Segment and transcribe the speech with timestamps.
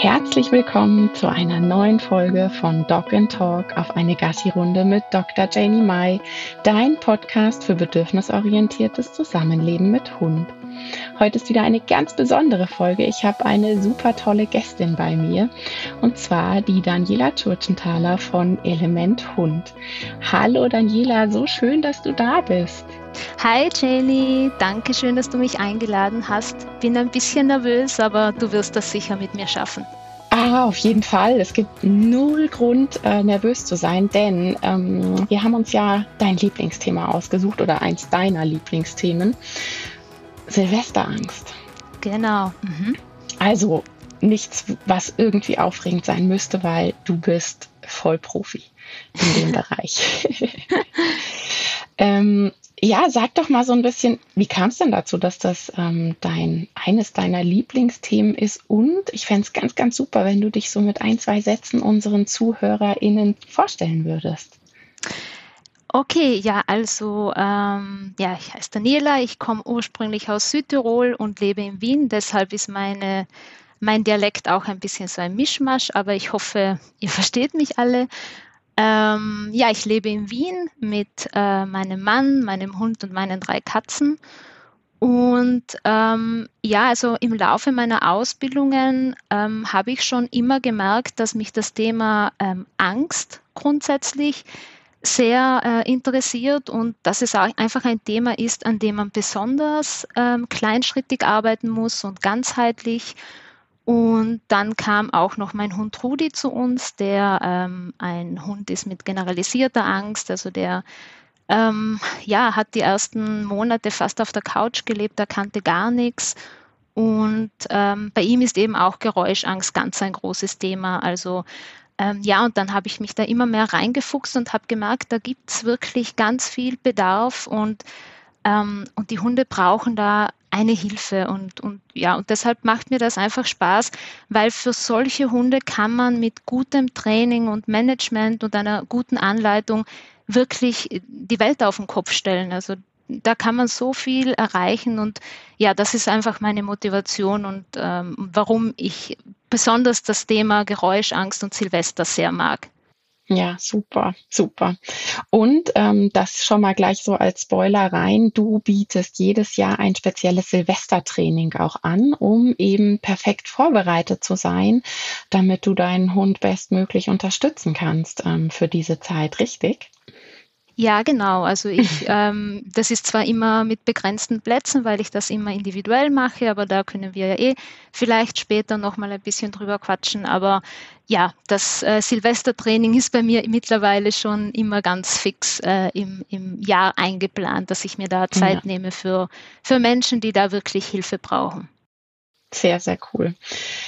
[0.00, 5.48] Herzlich willkommen zu einer neuen Folge von Dog and Talk auf eine Gassi-Runde mit Dr.
[5.50, 6.20] Janie Mai,
[6.62, 10.46] dein Podcast für bedürfnisorientiertes Zusammenleben mit Hund.
[11.18, 13.04] Heute ist wieder eine ganz besondere Folge.
[13.04, 15.48] Ich habe eine super tolle Gästin bei mir
[16.00, 19.74] und zwar die Daniela Tschurchenthaler von Element Hund.
[20.30, 22.84] Hallo Daniela, so schön, dass du da bist.
[23.42, 26.66] Hi Janie, danke schön, dass du mich eingeladen hast.
[26.80, 29.84] Bin ein bisschen nervös, aber du wirst das sicher mit mir schaffen.
[30.30, 31.40] Ah, auf jeden Fall.
[31.40, 36.36] Es gibt null Grund, äh, nervös zu sein, denn ähm, wir haben uns ja dein
[36.36, 39.34] Lieblingsthema ausgesucht oder eins deiner Lieblingsthemen.
[40.48, 41.54] Silvesterangst.
[42.00, 42.52] Genau.
[42.62, 42.96] Mhm.
[43.38, 43.84] Also
[44.20, 48.62] nichts, was irgendwie aufregend sein müsste, weil du bist Vollprofi
[49.14, 50.26] in dem Bereich.
[51.98, 55.72] ähm, ja, sag doch mal so ein bisschen, wie kam es denn dazu, dass das
[55.76, 58.62] ähm, dein eines deiner Lieblingsthemen ist?
[58.68, 61.82] Und ich fände es ganz, ganz super, wenn du dich so mit ein, zwei Sätzen
[61.82, 64.58] unseren ZuhörerInnen vorstellen würdest.
[65.90, 71.62] Okay, ja, also ähm, ja, ich heiße Daniela, ich komme ursprünglich aus Südtirol und lebe
[71.62, 73.26] in Wien, deshalb ist meine,
[73.80, 78.06] mein Dialekt auch ein bisschen so ein Mischmasch, aber ich hoffe, ihr versteht mich alle.
[78.76, 83.60] Ähm, ja, ich lebe in Wien mit äh, meinem Mann, meinem Hund und meinen drei
[83.60, 84.18] Katzen.
[84.98, 91.34] Und ähm, ja, also im Laufe meiner Ausbildungen ähm, habe ich schon immer gemerkt, dass
[91.34, 94.44] mich das Thema ähm, Angst grundsätzlich
[95.02, 100.06] sehr äh, interessiert und dass es auch einfach ein Thema ist, an dem man besonders
[100.16, 103.14] ähm, kleinschrittig arbeiten muss und ganzheitlich.
[103.84, 108.86] Und dann kam auch noch mein Hund Rudi zu uns, der ähm, ein Hund ist
[108.86, 110.84] mit generalisierter Angst, also der
[111.48, 116.34] ähm, ja, hat die ersten Monate fast auf der Couch gelebt, er kannte gar nichts.
[116.92, 120.98] Und ähm, bei ihm ist eben auch Geräuschangst ganz ein großes Thema.
[120.98, 121.44] Also
[121.98, 125.18] ähm, ja, und dann habe ich mich da immer mehr reingefuchst und habe gemerkt, da
[125.18, 127.84] gibt es wirklich ganz viel Bedarf und,
[128.44, 132.98] ähm, und die Hunde brauchen da eine Hilfe und, und ja, und deshalb macht mir
[132.98, 133.90] das einfach Spaß,
[134.28, 139.84] weil für solche Hunde kann man mit gutem Training und Management und einer guten Anleitung
[140.26, 142.52] wirklich die Welt auf den Kopf stellen.
[142.52, 142.74] Also
[143.08, 145.20] da kann man so viel erreichen und
[145.56, 149.16] ja, das ist einfach meine Motivation und ähm, warum ich
[149.50, 152.68] besonders das Thema Geräuschangst und Silvester sehr mag.
[153.30, 154.76] Ja, super, super.
[155.28, 158.30] Und ähm, das schon mal gleich so als Spoiler rein.
[158.32, 164.82] Du bietest jedes Jahr ein spezielles Silvestertraining auch an, um eben perfekt vorbereitet zu sein,
[165.28, 169.90] damit du deinen Hund bestmöglich unterstützen kannst ähm, für diese Zeit, richtig?
[170.80, 171.42] Ja, genau.
[171.42, 176.08] Also ich, ähm, das ist zwar immer mit begrenzten Plätzen, weil ich das immer individuell
[176.08, 177.54] mache, aber da können wir ja eh
[177.92, 180.24] vielleicht später nochmal ein bisschen drüber quatschen.
[180.24, 180.62] Aber
[181.08, 186.62] ja, das äh, Silvestertraining ist bei mir mittlerweile schon immer ganz fix äh, im, im
[186.62, 188.60] Jahr eingeplant, dass ich mir da Zeit ja.
[188.62, 189.28] nehme für,
[189.64, 191.68] für Menschen, die da wirklich Hilfe brauchen.
[192.54, 193.34] Sehr, sehr cool.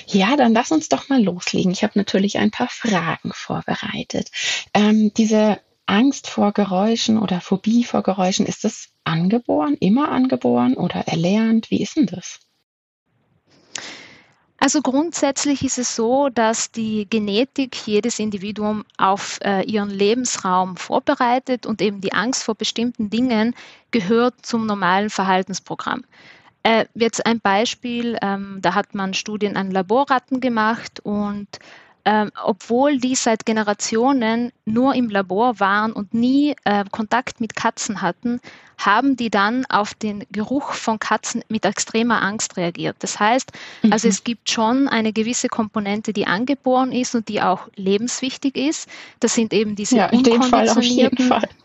[0.08, 1.70] Ja, dann lass uns doch mal loslegen.
[1.70, 4.30] Ich habe natürlich ein paar Fragen vorbereitet.
[4.74, 11.08] Ähm, diese Angst vor Geräuschen oder Phobie vor Geräuschen, ist das angeboren, immer angeboren oder
[11.08, 11.70] erlernt?
[11.70, 12.40] Wie ist denn das?
[14.62, 21.64] Also grundsätzlich ist es so, dass die Genetik jedes Individuum auf äh, ihren Lebensraum vorbereitet
[21.64, 23.56] und eben die Angst vor bestimmten Dingen
[23.90, 26.04] gehört zum normalen Verhaltensprogramm.
[26.62, 31.48] Äh, jetzt ein Beispiel, ähm, da hat man Studien an Laborratten gemacht und
[32.10, 38.02] ähm, obwohl die seit Generationen nur im Labor waren und nie äh, Kontakt mit Katzen
[38.02, 38.40] hatten,
[38.78, 42.96] haben die dann auf den Geruch von Katzen mit extremer Angst reagiert.
[42.98, 43.92] Das heißt, mhm.
[43.92, 48.88] also es gibt schon eine gewisse Komponente, die angeboren ist und die auch lebenswichtig ist.
[49.20, 51.48] Das sind eben diese ja, in dem Fall auf jeden Fall.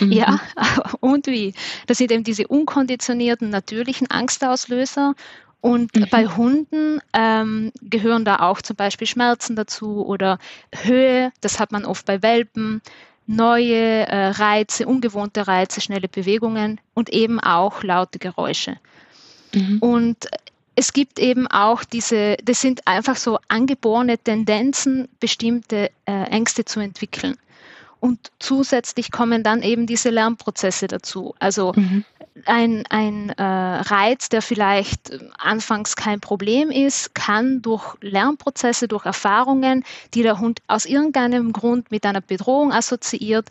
[0.00, 0.12] Mhm.
[0.12, 0.40] Ja,
[1.00, 1.52] und wie?
[1.86, 5.14] Das sind eben diese unkonditionierten natürlichen Angstauslöser
[5.64, 6.08] und mhm.
[6.10, 10.38] bei Hunden ähm, gehören da auch zum Beispiel Schmerzen dazu oder
[10.74, 12.82] Höhe, das hat man oft bei Welpen,
[13.26, 18.76] neue äh, Reize, ungewohnte Reize, schnelle Bewegungen und eben auch laute Geräusche.
[19.54, 19.78] Mhm.
[19.78, 20.28] Und
[20.74, 26.80] es gibt eben auch diese, das sind einfach so angeborene Tendenzen, bestimmte äh, Ängste zu
[26.80, 27.38] entwickeln.
[28.00, 31.34] Und zusätzlich kommen dann eben diese Lernprozesse dazu.
[31.38, 32.04] Also mhm
[32.46, 39.84] ein, ein äh, Reiz, der vielleicht anfangs kein Problem ist, kann durch Lernprozesse, durch Erfahrungen,
[40.14, 43.48] die der Hund aus irgendeinem Grund mit einer Bedrohung assoziiert,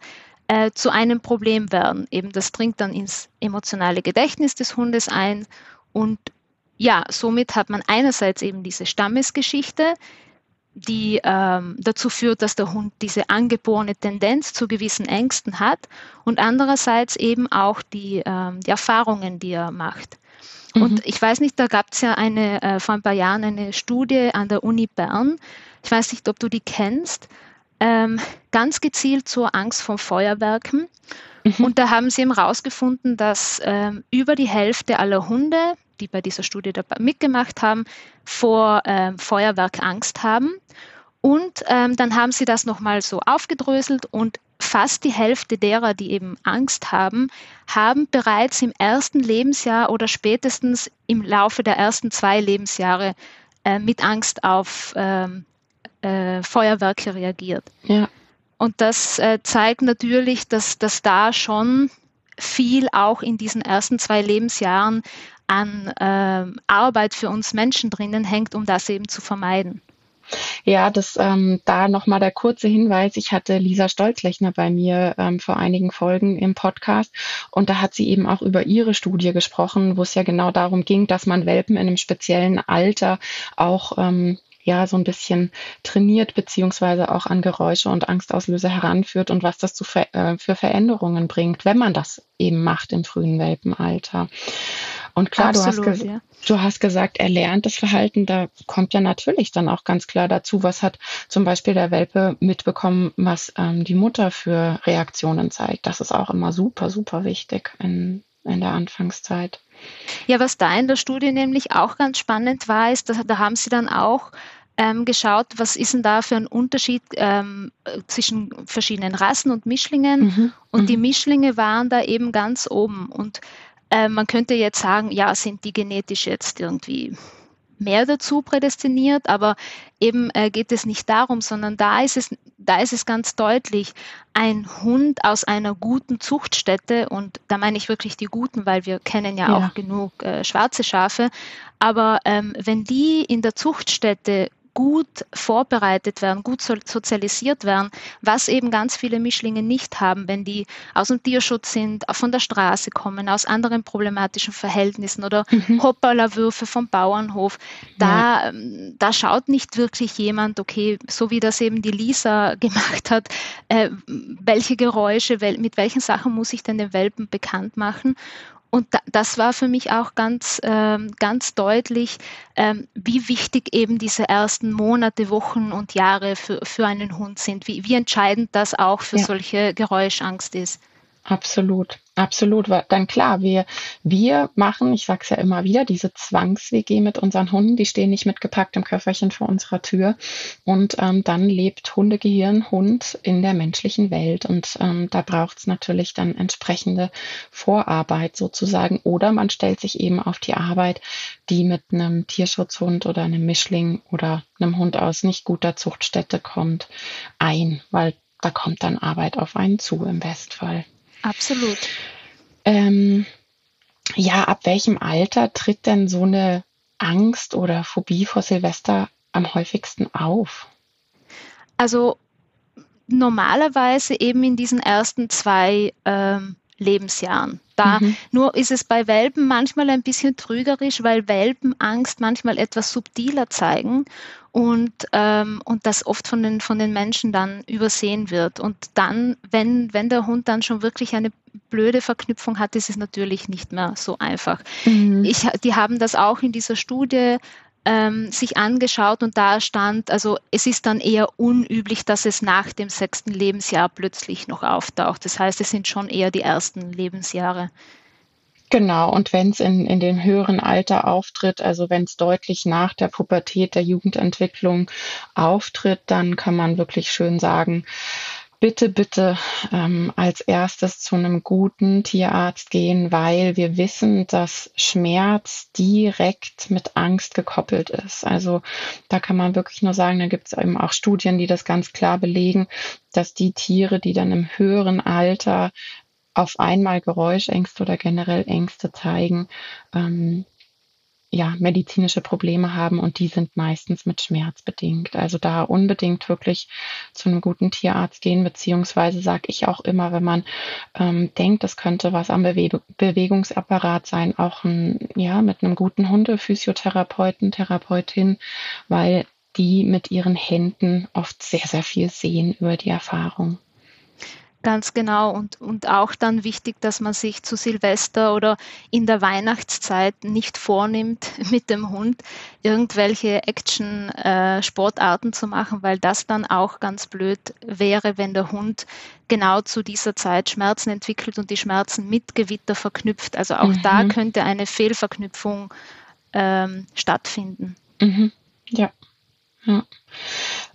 [0.47, 2.07] äh, zu einem Problem werden.
[2.12, 5.47] Eben das dringt dann ins emotionale Gedächtnis des Hundes ein
[5.94, 6.19] und
[6.77, 9.94] ja, somit hat man einerseits eben diese Stammesgeschichte,
[10.75, 15.87] die ähm, dazu führt, dass der Hund diese angeborene Tendenz zu gewissen Ängsten hat
[16.23, 20.17] und andererseits eben auch die, ähm, die Erfahrungen, die er macht.
[20.73, 20.81] Mhm.
[20.81, 23.73] Und ich weiß nicht, da gab es ja eine, äh, vor ein paar Jahren eine
[23.73, 25.37] Studie an der Uni Bern.
[25.83, 27.27] Ich weiß nicht, ob du die kennst.
[27.79, 28.19] Ähm,
[28.51, 30.87] ganz gezielt zur Angst vor Feuerwerken.
[31.44, 31.66] Mhm.
[31.66, 36.22] Und da haben sie eben herausgefunden, dass ähm, über die Hälfte aller Hunde, die bei
[36.22, 37.86] dieser Studie dabei mitgemacht haben,
[38.25, 40.54] vor ähm, Feuerwerk Angst haben.
[41.22, 46.12] Und ähm, dann haben sie das nochmal so aufgedröselt und fast die Hälfte derer, die
[46.12, 47.30] eben Angst haben,
[47.68, 53.16] haben bereits im ersten Lebensjahr oder spätestens im Laufe der ersten zwei Lebensjahre
[53.66, 55.45] äh, mit Angst auf ähm,
[56.01, 57.63] äh, Feuerwerke reagiert.
[57.84, 58.10] Ja.
[58.57, 61.89] Und das äh, zeigt natürlich, dass, dass da schon
[62.38, 65.03] viel auch in diesen ersten zwei Lebensjahren
[65.47, 69.81] an äh, Arbeit für uns Menschen drinnen hängt, um das eben zu vermeiden.
[70.63, 73.17] Ja, das ähm, da nochmal der kurze Hinweis.
[73.17, 77.13] Ich hatte Lisa Stolzlechner bei mir ähm, vor einigen Folgen im Podcast
[77.51, 80.85] und da hat sie eben auch über ihre Studie gesprochen, wo es ja genau darum
[80.85, 83.19] ging, dass man Welpen in einem speziellen Alter
[83.57, 85.51] auch ähm, ja so ein bisschen
[85.83, 90.56] trainiert beziehungsweise auch an Geräusche und Angstauslöser heranführt und was das zu ver äh, für
[90.56, 94.30] Veränderungen bringt, wenn man das eben macht im frühen Welpenalter.
[95.13, 96.21] Und klar, Absolut, du, hast ja.
[96.48, 98.25] du hast gesagt, er lernt das Verhalten.
[98.25, 102.36] Da kommt ja natürlich dann auch ganz klar dazu, was hat zum Beispiel der Welpe
[102.39, 105.86] mitbekommen, was ähm, die Mutter für Reaktionen zeigt.
[105.86, 109.59] Das ist auch immer super, super wichtig in, in der Anfangszeit.
[110.27, 113.55] Ja, was da in der Studie nämlich auch ganz spannend war, ist, dass, da haben
[113.55, 114.31] sie dann auch
[114.77, 117.71] ähm, geschaut, was ist denn da für ein Unterschied ähm,
[118.07, 120.21] zwischen verschiedenen Rassen und Mischlingen.
[120.21, 120.53] Mhm.
[120.71, 121.03] Und die mhm.
[121.03, 123.07] Mischlinge waren da eben ganz oben.
[123.07, 123.41] Und
[123.89, 127.15] äh, man könnte jetzt sagen, ja, sind die genetisch jetzt irgendwie
[127.83, 129.56] mehr dazu prädestiniert, aber
[130.00, 133.94] eben äh, geht es nicht darum, sondern da ist es, da ist es ganz deutlich,
[134.33, 139.00] ein Hund aus einer guten Zuchtstätte, und da meine ich wirklich die guten, weil wir
[139.00, 139.57] kennen ja, ja.
[139.57, 141.30] auch genug äh, schwarze Schafe,
[141.80, 147.91] aber ähm, wenn die in der Zuchtstätte gut vorbereitet werden, gut sozialisiert werden,
[148.21, 152.39] was eben ganz viele Mischlinge nicht haben, wenn die aus dem Tierschutz sind, von der
[152.39, 155.81] Straße kommen, aus anderen problematischen Verhältnissen oder mhm.
[155.83, 157.59] Hoppala-Würfe vom Bauernhof.
[157.99, 158.49] Da, ja.
[158.49, 163.29] Ähm, da schaut nicht wirklich jemand, okay, so wie das eben die Lisa gemacht hat,
[163.69, 168.15] äh, welche Geräusche, wel mit welchen Sachen muss ich denn den Welpen bekannt machen?
[168.73, 172.17] Und das war für mich auch ganz, ähm, ganz deutlich,
[172.55, 177.67] ähm, wie wichtig eben diese ersten Monate, Wochen und Jahre für, für einen Hund sind,
[177.67, 179.25] wie, wie entscheidend das auch für ja.
[179.25, 180.81] solche Geräuschangst ist.
[181.23, 182.68] Absolut, absolut.
[182.89, 183.65] Dann klar, wir,
[184.04, 188.10] wir machen, ich sage es ja immer wieder, diese Zwangs-WG mit unseren Hunden, die stehen
[188.10, 190.15] nicht mit gepacktem Köfferchen vor unserer Tür.
[190.63, 194.45] Und ähm, dann lebt Hundegehirn, Hund in der menschlichen Welt.
[194.45, 197.12] Und ähm, da braucht es natürlich dann entsprechende
[197.51, 199.00] Vorarbeit sozusagen.
[199.04, 201.01] Oder man stellt sich eben auf die Arbeit,
[201.50, 206.88] die mit einem Tierschutzhund oder einem Mischling oder einem Hund aus nicht guter Zuchtstätte kommt,
[207.39, 210.86] ein, weil da kommt dann Arbeit auf einen zu im Bestfall.
[211.23, 211.77] Absolut.
[212.65, 213.25] Ähm,
[214.15, 216.63] ja, ab welchem Alter tritt denn so eine
[216.97, 220.68] Angst oder Phobie vor Silvester am häufigsten auf?
[221.77, 222.18] Also
[223.07, 227.59] normalerweise eben in diesen ersten zwei ähm, Lebensjahren.
[227.75, 228.15] Da mhm.
[228.31, 233.49] nur ist es bei Welpen manchmal ein bisschen trügerisch, weil Welpen Angst manchmal etwas subtiler
[233.49, 234.06] zeigen
[234.51, 238.59] und, ähm, und das oft von den, von den Menschen dann übersehen wird.
[238.59, 241.31] Und dann, wenn, wenn der Hund dann schon wirklich eine
[241.69, 244.61] blöde Verknüpfung hat, ist es natürlich nicht mehr so einfach.
[244.85, 245.25] Mhm.
[245.25, 247.37] Ich, die haben das auch in dieser Studie
[247.85, 252.71] ähm, sich angeschaut und da stand, also es ist dann eher unüblich, dass es nach
[252.73, 255.25] dem sechsten Lebensjahr plötzlich noch auftaucht.
[255.25, 257.69] Das heißt, es sind schon eher die ersten Lebensjahre.
[258.69, 262.95] Genau, und wenn es in, in dem höheren Alter auftritt, also wenn es deutlich nach
[262.95, 264.90] der Pubertät, der Jugendentwicklung
[265.35, 267.85] auftritt, dann kann man wirklich schön sagen,
[268.63, 269.37] bitte, bitte
[269.73, 276.95] ähm, als erstes zu einem guten Tierarzt gehen, weil wir wissen, dass Schmerz direkt mit
[276.95, 278.25] Angst gekoppelt ist.
[278.25, 278.61] Also
[279.09, 281.91] da kann man wirklich nur sagen, da gibt es eben auch Studien, die das ganz
[281.91, 282.67] klar belegen,
[283.11, 285.71] dass die Tiere, die dann im höheren Alter
[286.33, 289.49] auf einmal Geräuschängste oder generell Ängste zeigen,
[289.93, 290.45] ähm,
[291.33, 295.16] ja, medizinische Probleme haben und die sind meistens mit Schmerz bedingt.
[295.16, 296.68] Also da unbedingt wirklich
[297.13, 300.44] zu einem guten Tierarzt gehen, beziehungsweise sage ich auch immer, wenn man
[300.94, 306.09] ähm, denkt, das könnte was am Bewe Bewegungsapparat sein, auch ein, ja, mit einem guten
[306.09, 308.37] Hundephysiotherapeuten, Therapeutin,
[308.87, 309.25] weil
[309.56, 313.57] die mit ihren Händen oft sehr, sehr viel sehen über die Erfahrung.
[314.63, 315.31] Ganz genau.
[315.31, 318.55] Und, und auch dann wichtig, dass man sich zu Silvester oder
[318.91, 322.23] in der Weihnachtszeit nicht vornimmt, mit dem Hund
[322.63, 328.87] irgendwelche Action-Sportarten äh, zu machen, weil das dann auch ganz blöd wäre, wenn der Hund
[329.27, 333.35] genau zu dieser Zeit Schmerzen entwickelt und die Schmerzen mit Gewitter verknüpft.
[333.35, 333.81] Also auch mhm.
[333.81, 335.73] da könnte eine Fehlverknüpfung
[336.31, 337.75] ähm, stattfinden.
[337.99, 338.31] Mhm.
[338.69, 338.91] Ja.
[339.65, 339.83] ja.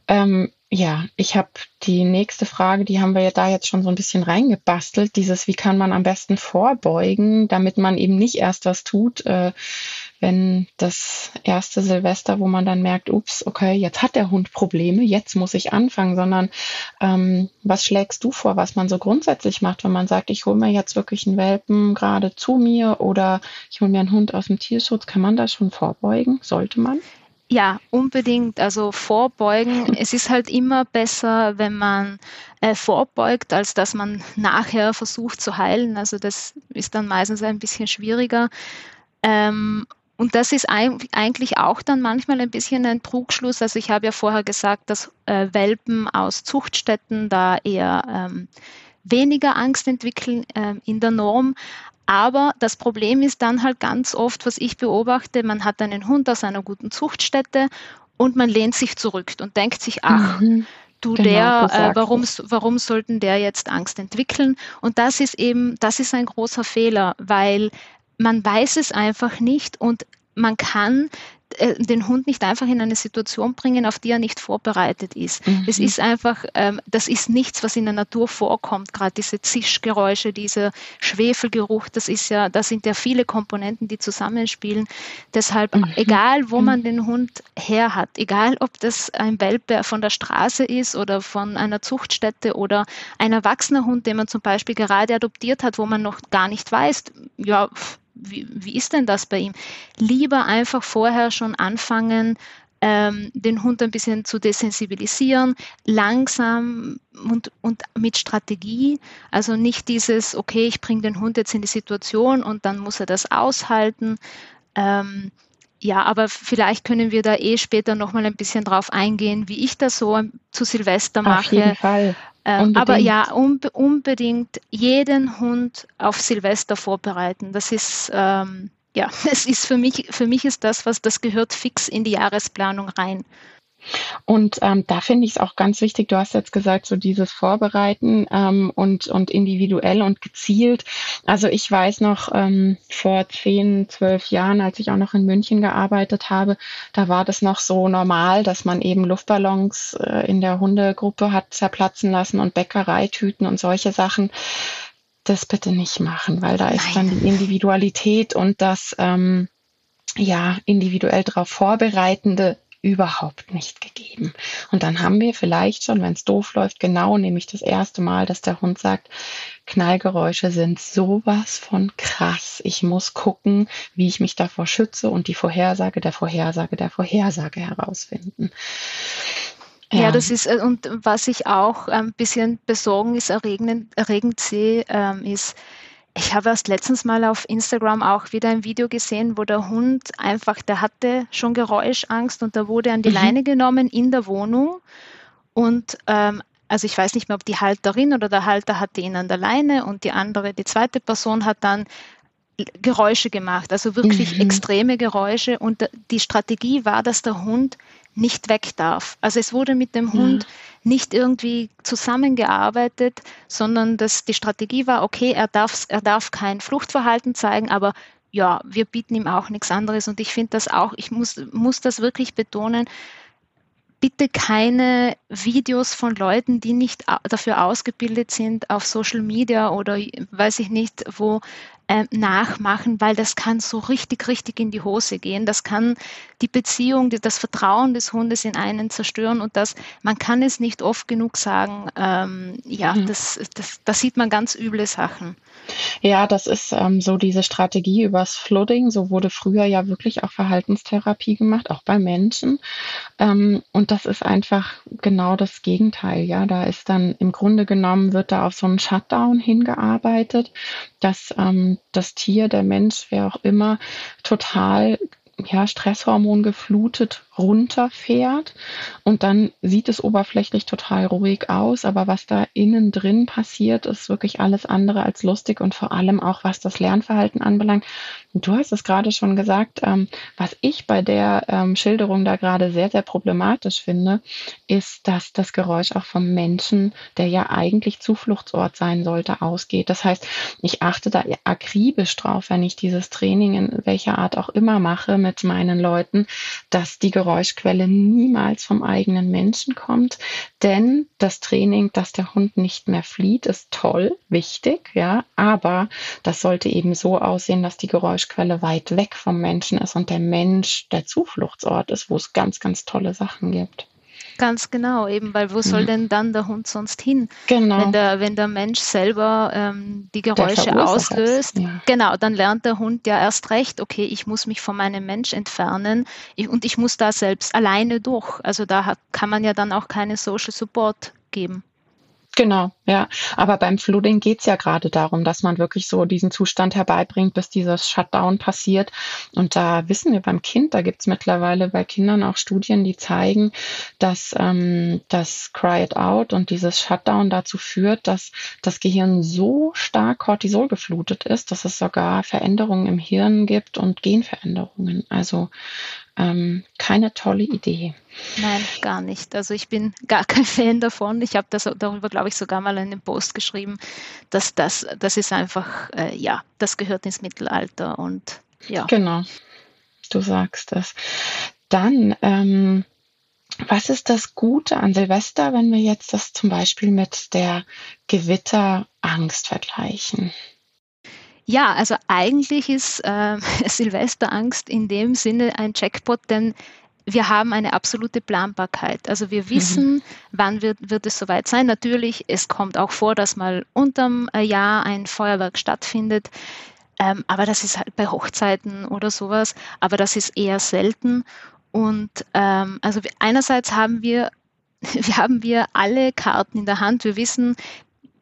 [0.08, 1.48] Ähm, ja, ich habe
[1.84, 5.16] die nächste Frage, die haben wir ja da jetzt schon so ein bisschen reingebastelt.
[5.16, 9.52] Dieses, wie kann man am besten vorbeugen, damit man eben nicht erst was tut, äh,
[10.20, 15.02] wenn das erste Silvester, wo man dann merkt, ups, okay, jetzt hat der Hund Probleme,
[15.02, 16.50] jetzt muss ich anfangen, sondern
[17.00, 20.56] ähm, was schlägst du vor, was man so grundsätzlich macht, wenn man sagt, ich hole
[20.56, 24.48] mir jetzt wirklich einen Welpen gerade zu mir oder ich hole mir einen Hund aus
[24.48, 26.40] dem Tierschutz, kann man da schon vorbeugen?
[26.42, 27.00] Sollte man?
[27.50, 28.60] Ja, unbedingt.
[28.60, 29.94] Also vorbeugen.
[29.98, 32.18] Es ist halt immer besser, wenn man
[32.60, 35.96] äh, vorbeugt, als dass man nachher versucht zu heilen.
[35.96, 38.50] Also das ist dann meistens ein bisschen schwieriger.
[39.22, 39.86] Ähm,
[40.18, 43.62] und das ist eigentlich auch dann manchmal ein bisschen ein Trugschluss.
[43.62, 48.48] Also ich habe ja vorher gesagt, dass äh, Welpen aus Zuchtstätten da eher ähm,
[49.04, 51.54] weniger Angst entwickeln äh, in der Norm.
[52.08, 56.30] Aber das Problem ist dann halt ganz oft, was ich beobachte, man hat einen Hund
[56.30, 57.68] aus einer guten Zuchtstätte
[58.16, 60.66] und man lehnt sich zurück und denkt sich, ach, mhm.
[61.02, 64.56] du genau, der, äh, warum, warum sollten der jetzt Angst entwickeln?
[64.80, 67.70] Und das ist eben, das ist ein großer Fehler, weil
[68.16, 71.10] man weiß es einfach nicht und man kann
[71.78, 75.46] den Hund nicht einfach in eine Situation bringen, auf die er nicht vorbereitet ist.
[75.46, 75.64] Mhm.
[75.66, 78.92] Es ist einfach, ähm, das ist nichts, was in der Natur vorkommt.
[78.92, 84.86] Gerade diese Zischgeräusche, dieser Schwefelgeruch, das ist ja, da sind ja viele Komponenten, die zusammenspielen.
[85.34, 85.92] Deshalb, mhm.
[85.96, 86.84] egal wo man mhm.
[86.84, 91.56] den Hund her hat, egal ob das ein Welpe von der Straße ist oder von
[91.56, 92.84] einer Zuchtstätte oder
[93.18, 96.70] ein erwachsener Hund, den man zum Beispiel gerade adoptiert hat, wo man noch gar nicht
[96.70, 97.04] weiß,
[97.36, 97.68] ja,
[98.18, 99.52] wie, wie ist denn das bei ihm?
[99.96, 102.36] Lieber einfach vorher schon anfangen,
[102.80, 109.00] ähm, den Hund ein bisschen zu desensibilisieren, langsam und, und mit Strategie.
[109.30, 113.00] Also nicht dieses, okay, ich bringe den Hund jetzt in die Situation und dann muss
[113.00, 114.16] er das aushalten.
[114.74, 115.32] Ähm,
[115.80, 119.78] ja, aber vielleicht können wir da eh später nochmal ein bisschen drauf eingehen, wie ich
[119.78, 120.20] das so
[120.50, 121.38] zu Silvester mache.
[121.38, 122.16] Auf jeden Fall.
[122.48, 127.52] Ähm, aber ja, unbe unbedingt jeden Hund auf Silvester vorbereiten.
[127.52, 131.52] Das ist, ähm, ja, es ist für mich, für mich ist das, was das gehört
[131.52, 133.26] fix in die Jahresplanung rein.
[134.24, 137.32] Und ähm, da finde ich es auch ganz wichtig, du hast jetzt gesagt, so dieses
[137.32, 140.84] Vorbereiten ähm, und, und individuell und gezielt.
[141.24, 145.60] Also ich weiß noch, ähm, vor zehn, zwölf Jahren, als ich auch noch in München
[145.60, 146.56] gearbeitet habe,
[146.92, 151.54] da war das noch so normal, dass man eben Luftballons äh, in der Hundegruppe hat
[151.54, 154.30] zerplatzen lassen und Bäckereitüten und solche Sachen.
[155.24, 157.08] Das bitte nicht machen, weil da ist Nein.
[157.08, 159.48] dann die Individualität und das ähm,
[160.16, 164.32] ja individuell darauf vorbereitende überhaupt nicht gegeben.
[164.70, 168.24] Und dann haben wir vielleicht schon, wenn es doof läuft, genau nämlich das erste Mal,
[168.24, 169.08] dass der Hund sagt,
[169.66, 172.60] Knallgeräusche sind sowas von krass.
[172.64, 177.60] Ich muss gucken, wie ich mich davor schütze und die Vorhersage der Vorhersage der Vorhersage
[177.60, 178.50] herausfinden.
[179.92, 185.24] Ja, ja das ist, äh, und was ich auch ein bisschen besorgniserregend erregend sehe, ähm,
[185.24, 185.56] ist,
[186.18, 190.02] ich habe erst letztens mal auf Instagram auch wieder ein Video gesehen, wo der Hund
[190.18, 193.14] einfach, der hatte schon Geräuschangst und da wurde an die mhm.
[193.14, 194.80] Leine genommen in der Wohnung.
[195.54, 199.16] Und ähm, also ich weiß nicht mehr, ob die Halterin oder der Halter hatte ihn
[199.16, 201.86] an der Leine und die andere, die zweite Person hat dann
[202.82, 204.40] Geräusche gemacht, also wirklich mhm.
[204.40, 205.60] extreme Geräusche.
[205.60, 207.78] Und die Strategie war, dass der Hund
[208.14, 209.16] nicht weg darf.
[209.20, 210.46] Also es wurde mit dem Hund
[210.82, 217.34] nicht irgendwie zusammengearbeitet, sondern dass die Strategie war, okay, er darf, er darf kein Fluchtverhalten
[217.34, 217.92] zeigen, aber
[218.30, 220.08] ja, wir bieten ihm auch nichts anderes.
[220.08, 222.86] Und ich finde das auch, ich muss, muss das wirklich betonen,
[224.00, 229.98] bitte keine Videos von Leuten, die nicht dafür ausgebildet sind auf Social Media oder
[230.30, 231.40] weiß ich nicht, wo
[231.88, 235.46] äh, nachmachen, weil das kann so richtig, richtig in die Hose gehen.
[235.46, 235.96] Das kann
[236.42, 240.82] die Beziehung, das Vertrauen des Hundes in einen zerstören und das, man kann es nicht
[240.82, 243.06] oft genug sagen, ähm, ja, mhm.
[243.06, 245.36] das, das, da sieht man ganz üble Sachen.
[246.00, 248.90] Ja, das ist ähm, so diese Strategie übers Flooding.
[248.90, 252.58] So wurde früher ja wirklich auch Verhaltenstherapie gemacht, auch bei Menschen.
[253.18, 256.24] Ähm, und das ist einfach genau das Gegenteil.
[256.24, 260.52] Ja, da ist dann im Grunde genommen wird da auf so einen Shutdown hingearbeitet,
[261.00, 263.78] dass ähm, das Tier, der Mensch, wer auch immer,
[264.22, 264.98] total
[265.46, 268.54] ja, Stresshormon geflutet runterfährt
[269.04, 274.08] und dann sieht es oberflächlich total ruhig aus, aber was da innen drin passiert, ist
[274.08, 277.84] wirklich alles andere als lustig und vor allem auch was das Lernverhalten anbelangt.
[278.34, 282.36] Und du hast es gerade schon gesagt, ähm, was ich bei der ähm, Schilderung da
[282.36, 284.20] gerade sehr, sehr problematisch finde,
[284.66, 289.90] ist, dass das Geräusch auch vom Menschen, der ja eigentlich Zufluchtsort sein sollte, ausgeht.
[289.90, 290.26] Das heißt,
[290.60, 295.18] ich achte da akribisch drauf, wenn ich dieses Training in welcher Art auch immer mache
[295.18, 296.26] mit meinen Leuten,
[296.70, 300.18] dass die Geräusche Geräuschquelle niemals vom eigenen Menschen kommt,
[300.62, 305.90] denn das Training, dass der Hund nicht mehr flieht, ist toll, wichtig, ja, aber
[306.22, 310.20] das sollte eben so aussehen, dass die Geräuschquelle weit weg vom Menschen ist und der
[310.20, 313.86] Mensch der Zufluchtsort ist, wo es ganz, ganz tolle Sachen gibt.
[314.38, 315.86] Ganz genau, eben, weil wo soll mhm.
[315.86, 317.28] denn dann der Hund sonst hin?
[317.48, 317.80] Genau.
[317.80, 321.82] Wenn der, wenn der Mensch selber ähm, die Geräusche auslöst, ja.
[321.86, 325.32] genau, dann lernt der Hund ja erst recht, okay, ich muss mich von meinem Mensch
[325.32, 328.38] entfernen ich, und ich muss da selbst alleine durch.
[328.44, 331.64] Also da hat, kann man ja dann auch keine Social Support geben.
[332.38, 333.08] Genau, ja.
[333.34, 337.34] Aber beim Flooding geht es ja gerade darum, dass man wirklich so diesen Zustand herbeibringt,
[337.34, 338.92] bis dieses Shutdown passiert.
[339.34, 342.96] Und da wissen wir beim Kind, da gibt es mittlerweile bei Kindern auch Studien, die
[342.96, 343.50] zeigen,
[343.98, 348.30] dass ähm, das Cry It Out und dieses Shutdown dazu führt, dass
[348.62, 354.00] das Gehirn so stark Cortisol geflutet ist, dass es sogar Veränderungen im Hirn gibt und
[354.00, 355.04] Genveränderungen.
[355.08, 355.50] Also
[356.18, 357.94] ähm, keine tolle Idee.
[358.38, 359.34] Nein, gar nicht.
[359.36, 361.22] Also ich bin gar kein Fan davon.
[361.22, 363.78] Ich habe das darüber, glaube ich, sogar mal in einem Post geschrieben,
[364.28, 368.84] dass das, das ist einfach, äh, ja, das gehört ins Mittelalter und ja.
[368.86, 369.22] Genau,
[370.10, 370.94] du sagst es.
[371.68, 372.84] Dann, ähm,
[373.68, 377.64] was ist das Gute an Silvester, wenn wir jetzt das zum Beispiel mit der
[378.08, 380.32] Gewitterangst vergleichen?
[381.50, 386.54] Ja, also eigentlich ist äh, Silvesterangst in dem Sinne ein Jackpot, denn
[387.06, 389.08] wir haben eine absolute Planbarkeit.
[389.08, 389.50] Also wir mhm.
[389.50, 390.02] wissen, mhm.
[390.32, 391.64] wann wird, wird es soweit sein.
[391.64, 396.28] Natürlich, es kommt auch vor, dass mal unterm äh, Jahr ein Feuerwerk stattfindet.
[397.00, 399.54] Ähm, aber das ist halt bei Hochzeiten oder sowas.
[399.80, 401.24] Aber das ist eher selten.
[401.72, 404.30] Und ähm, also einerseits haben wir
[404.92, 407.04] wir haben wir alle Karten in der Hand.
[407.04, 407.56] Wir wissen,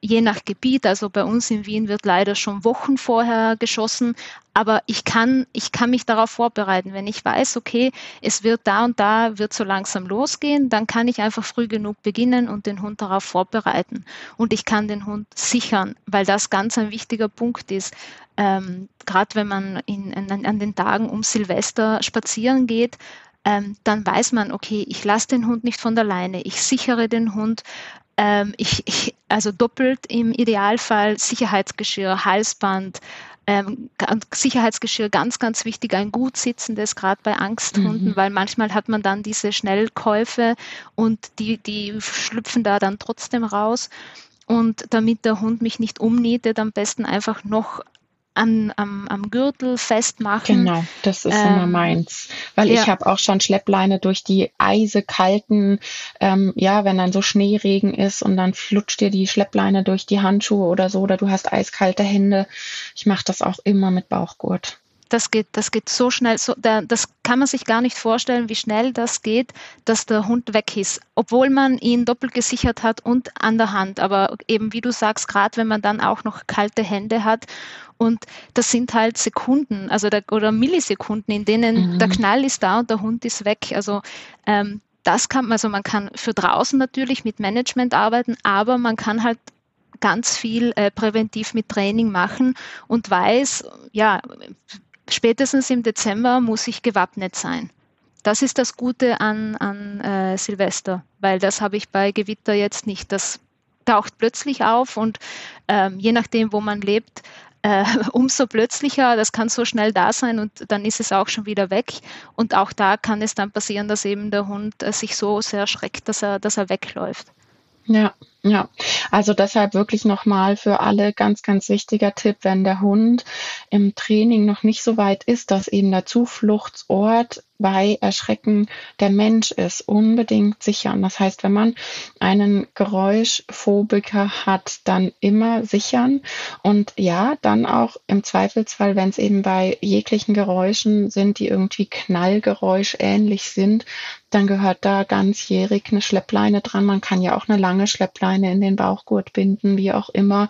[0.00, 4.14] je nach Gebiet, also bei uns in Wien wird leider schon Wochen vorher geschossen,
[4.54, 6.94] aber ich kann, ich kann mich darauf vorbereiten.
[6.94, 11.08] Wenn ich weiß, okay, es wird da und da, wird so langsam losgehen, dann kann
[11.08, 14.04] ich einfach früh genug beginnen und den Hund darauf vorbereiten.
[14.38, 17.94] Und ich kann den Hund sichern, weil das ganz ein wichtiger Punkt ist.
[18.38, 22.96] Ähm, Gerade wenn man in, in, an den Tagen um Silvester spazieren geht,
[23.46, 27.08] ähm, dann weiß man, okay, ich lasse den Hund nicht von der Leine, ich sichere
[27.08, 27.62] den Hund,
[28.16, 33.00] ähm, ich, ich, also doppelt im Idealfall Sicherheitsgeschirr, Halsband,
[33.46, 33.90] ähm,
[34.32, 38.16] Sicherheitsgeschirr ganz, ganz wichtig, ein gut sitzendes, gerade bei Angsthunden, mhm.
[38.16, 40.56] weil manchmal hat man dann diese Schnellkäufe
[40.94, 43.88] und die, die schlüpfen da dann trotzdem raus.
[44.46, 47.82] Und damit der Hund mich nicht umnietet, am besten einfach noch
[48.36, 50.64] an, am, am Gürtel festmachen.
[50.64, 52.28] Genau, das ist ähm, immer meins.
[52.54, 52.82] Weil ja.
[52.82, 55.80] ich habe auch schon Schleppleine durch die eisekalten,
[56.20, 60.20] ähm, ja, wenn dann so Schneeregen ist und dann flutscht dir die Schleppleine durch die
[60.20, 62.46] Handschuhe oder so, oder du hast eiskalte Hände.
[62.94, 66.82] Ich mache das auch immer mit Bauchgurt das geht, das geht so schnell, so, da,
[66.82, 69.52] das kann man sich gar nicht vorstellen, wie schnell das geht,
[69.84, 74.00] dass der Hund weg ist, obwohl man ihn doppelt gesichert hat und an der Hand.
[74.00, 77.46] Aber eben wie du sagst, gerade wenn man dann auch noch kalte Hände hat
[77.98, 81.98] und das sind halt Sekunden, also der, oder Millisekunden, in denen mhm.
[81.98, 83.72] der Knall ist da und der Hund ist weg.
[83.74, 84.02] Also
[84.46, 88.96] ähm, das kann man, also man kann für draußen natürlich mit Management arbeiten, aber man
[88.96, 89.38] kann halt
[90.00, 92.54] ganz viel äh, präventiv mit Training machen
[92.86, 94.20] und weiß, ja,
[95.10, 97.70] spätestens im Dezember muss ich gewappnet sein.
[98.22, 102.86] Das ist das Gute an, an äh, Silvester, weil das habe ich bei Gewitter jetzt
[102.86, 103.12] nicht.
[103.12, 103.38] Das
[103.84, 105.18] taucht plötzlich auf und
[105.68, 107.22] ähm, je nachdem, wo man lebt,
[107.62, 111.46] äh, umso plötzlicher, das kann so schnell da sein und dann ist es auch schon
[111.46, 111.92] wieder weg.
[112.34, 115.66] Und auch da kann es dann passieren, dass eben der Hund äh, sich so sehr
[115.66, 117.28] schreckt, dass er, dass er wegläuft.
[117.86, 118.14] Ja,
[118.48, 118.68] Ja,
[119.10, 123.24] also deshalb wirklich nochmal für alle ganz, ganz wichtiger Tipp, wenn der Hund
[123.70, 128.68] im Training noch nicht so weit ist, dass eben der Zufluchtsort bei Erschrecken
[129.00, 131.02] der Mensch ist, unbedingt sichern.
[131.02, 131.74] Das heißt, wenn man
[132.20, 136.20] einen Geräuschphobiker hat, dann immer sichern
[136.62, 141.86] und ja, dann auch im Zweifelsfall, wenn es eben bei jeglichen Geräuschen sind, die irgendwie
[141.86, 143.86] Knallgeräusch ähnlich sind,
[144.30, 146.84] dann gehört da ganzjährig eine Schleppleine dran.
[146.84, 150.48] Man kann ja auch eine lange Schleppleine in den Bauchgurt binden, wie auch immer.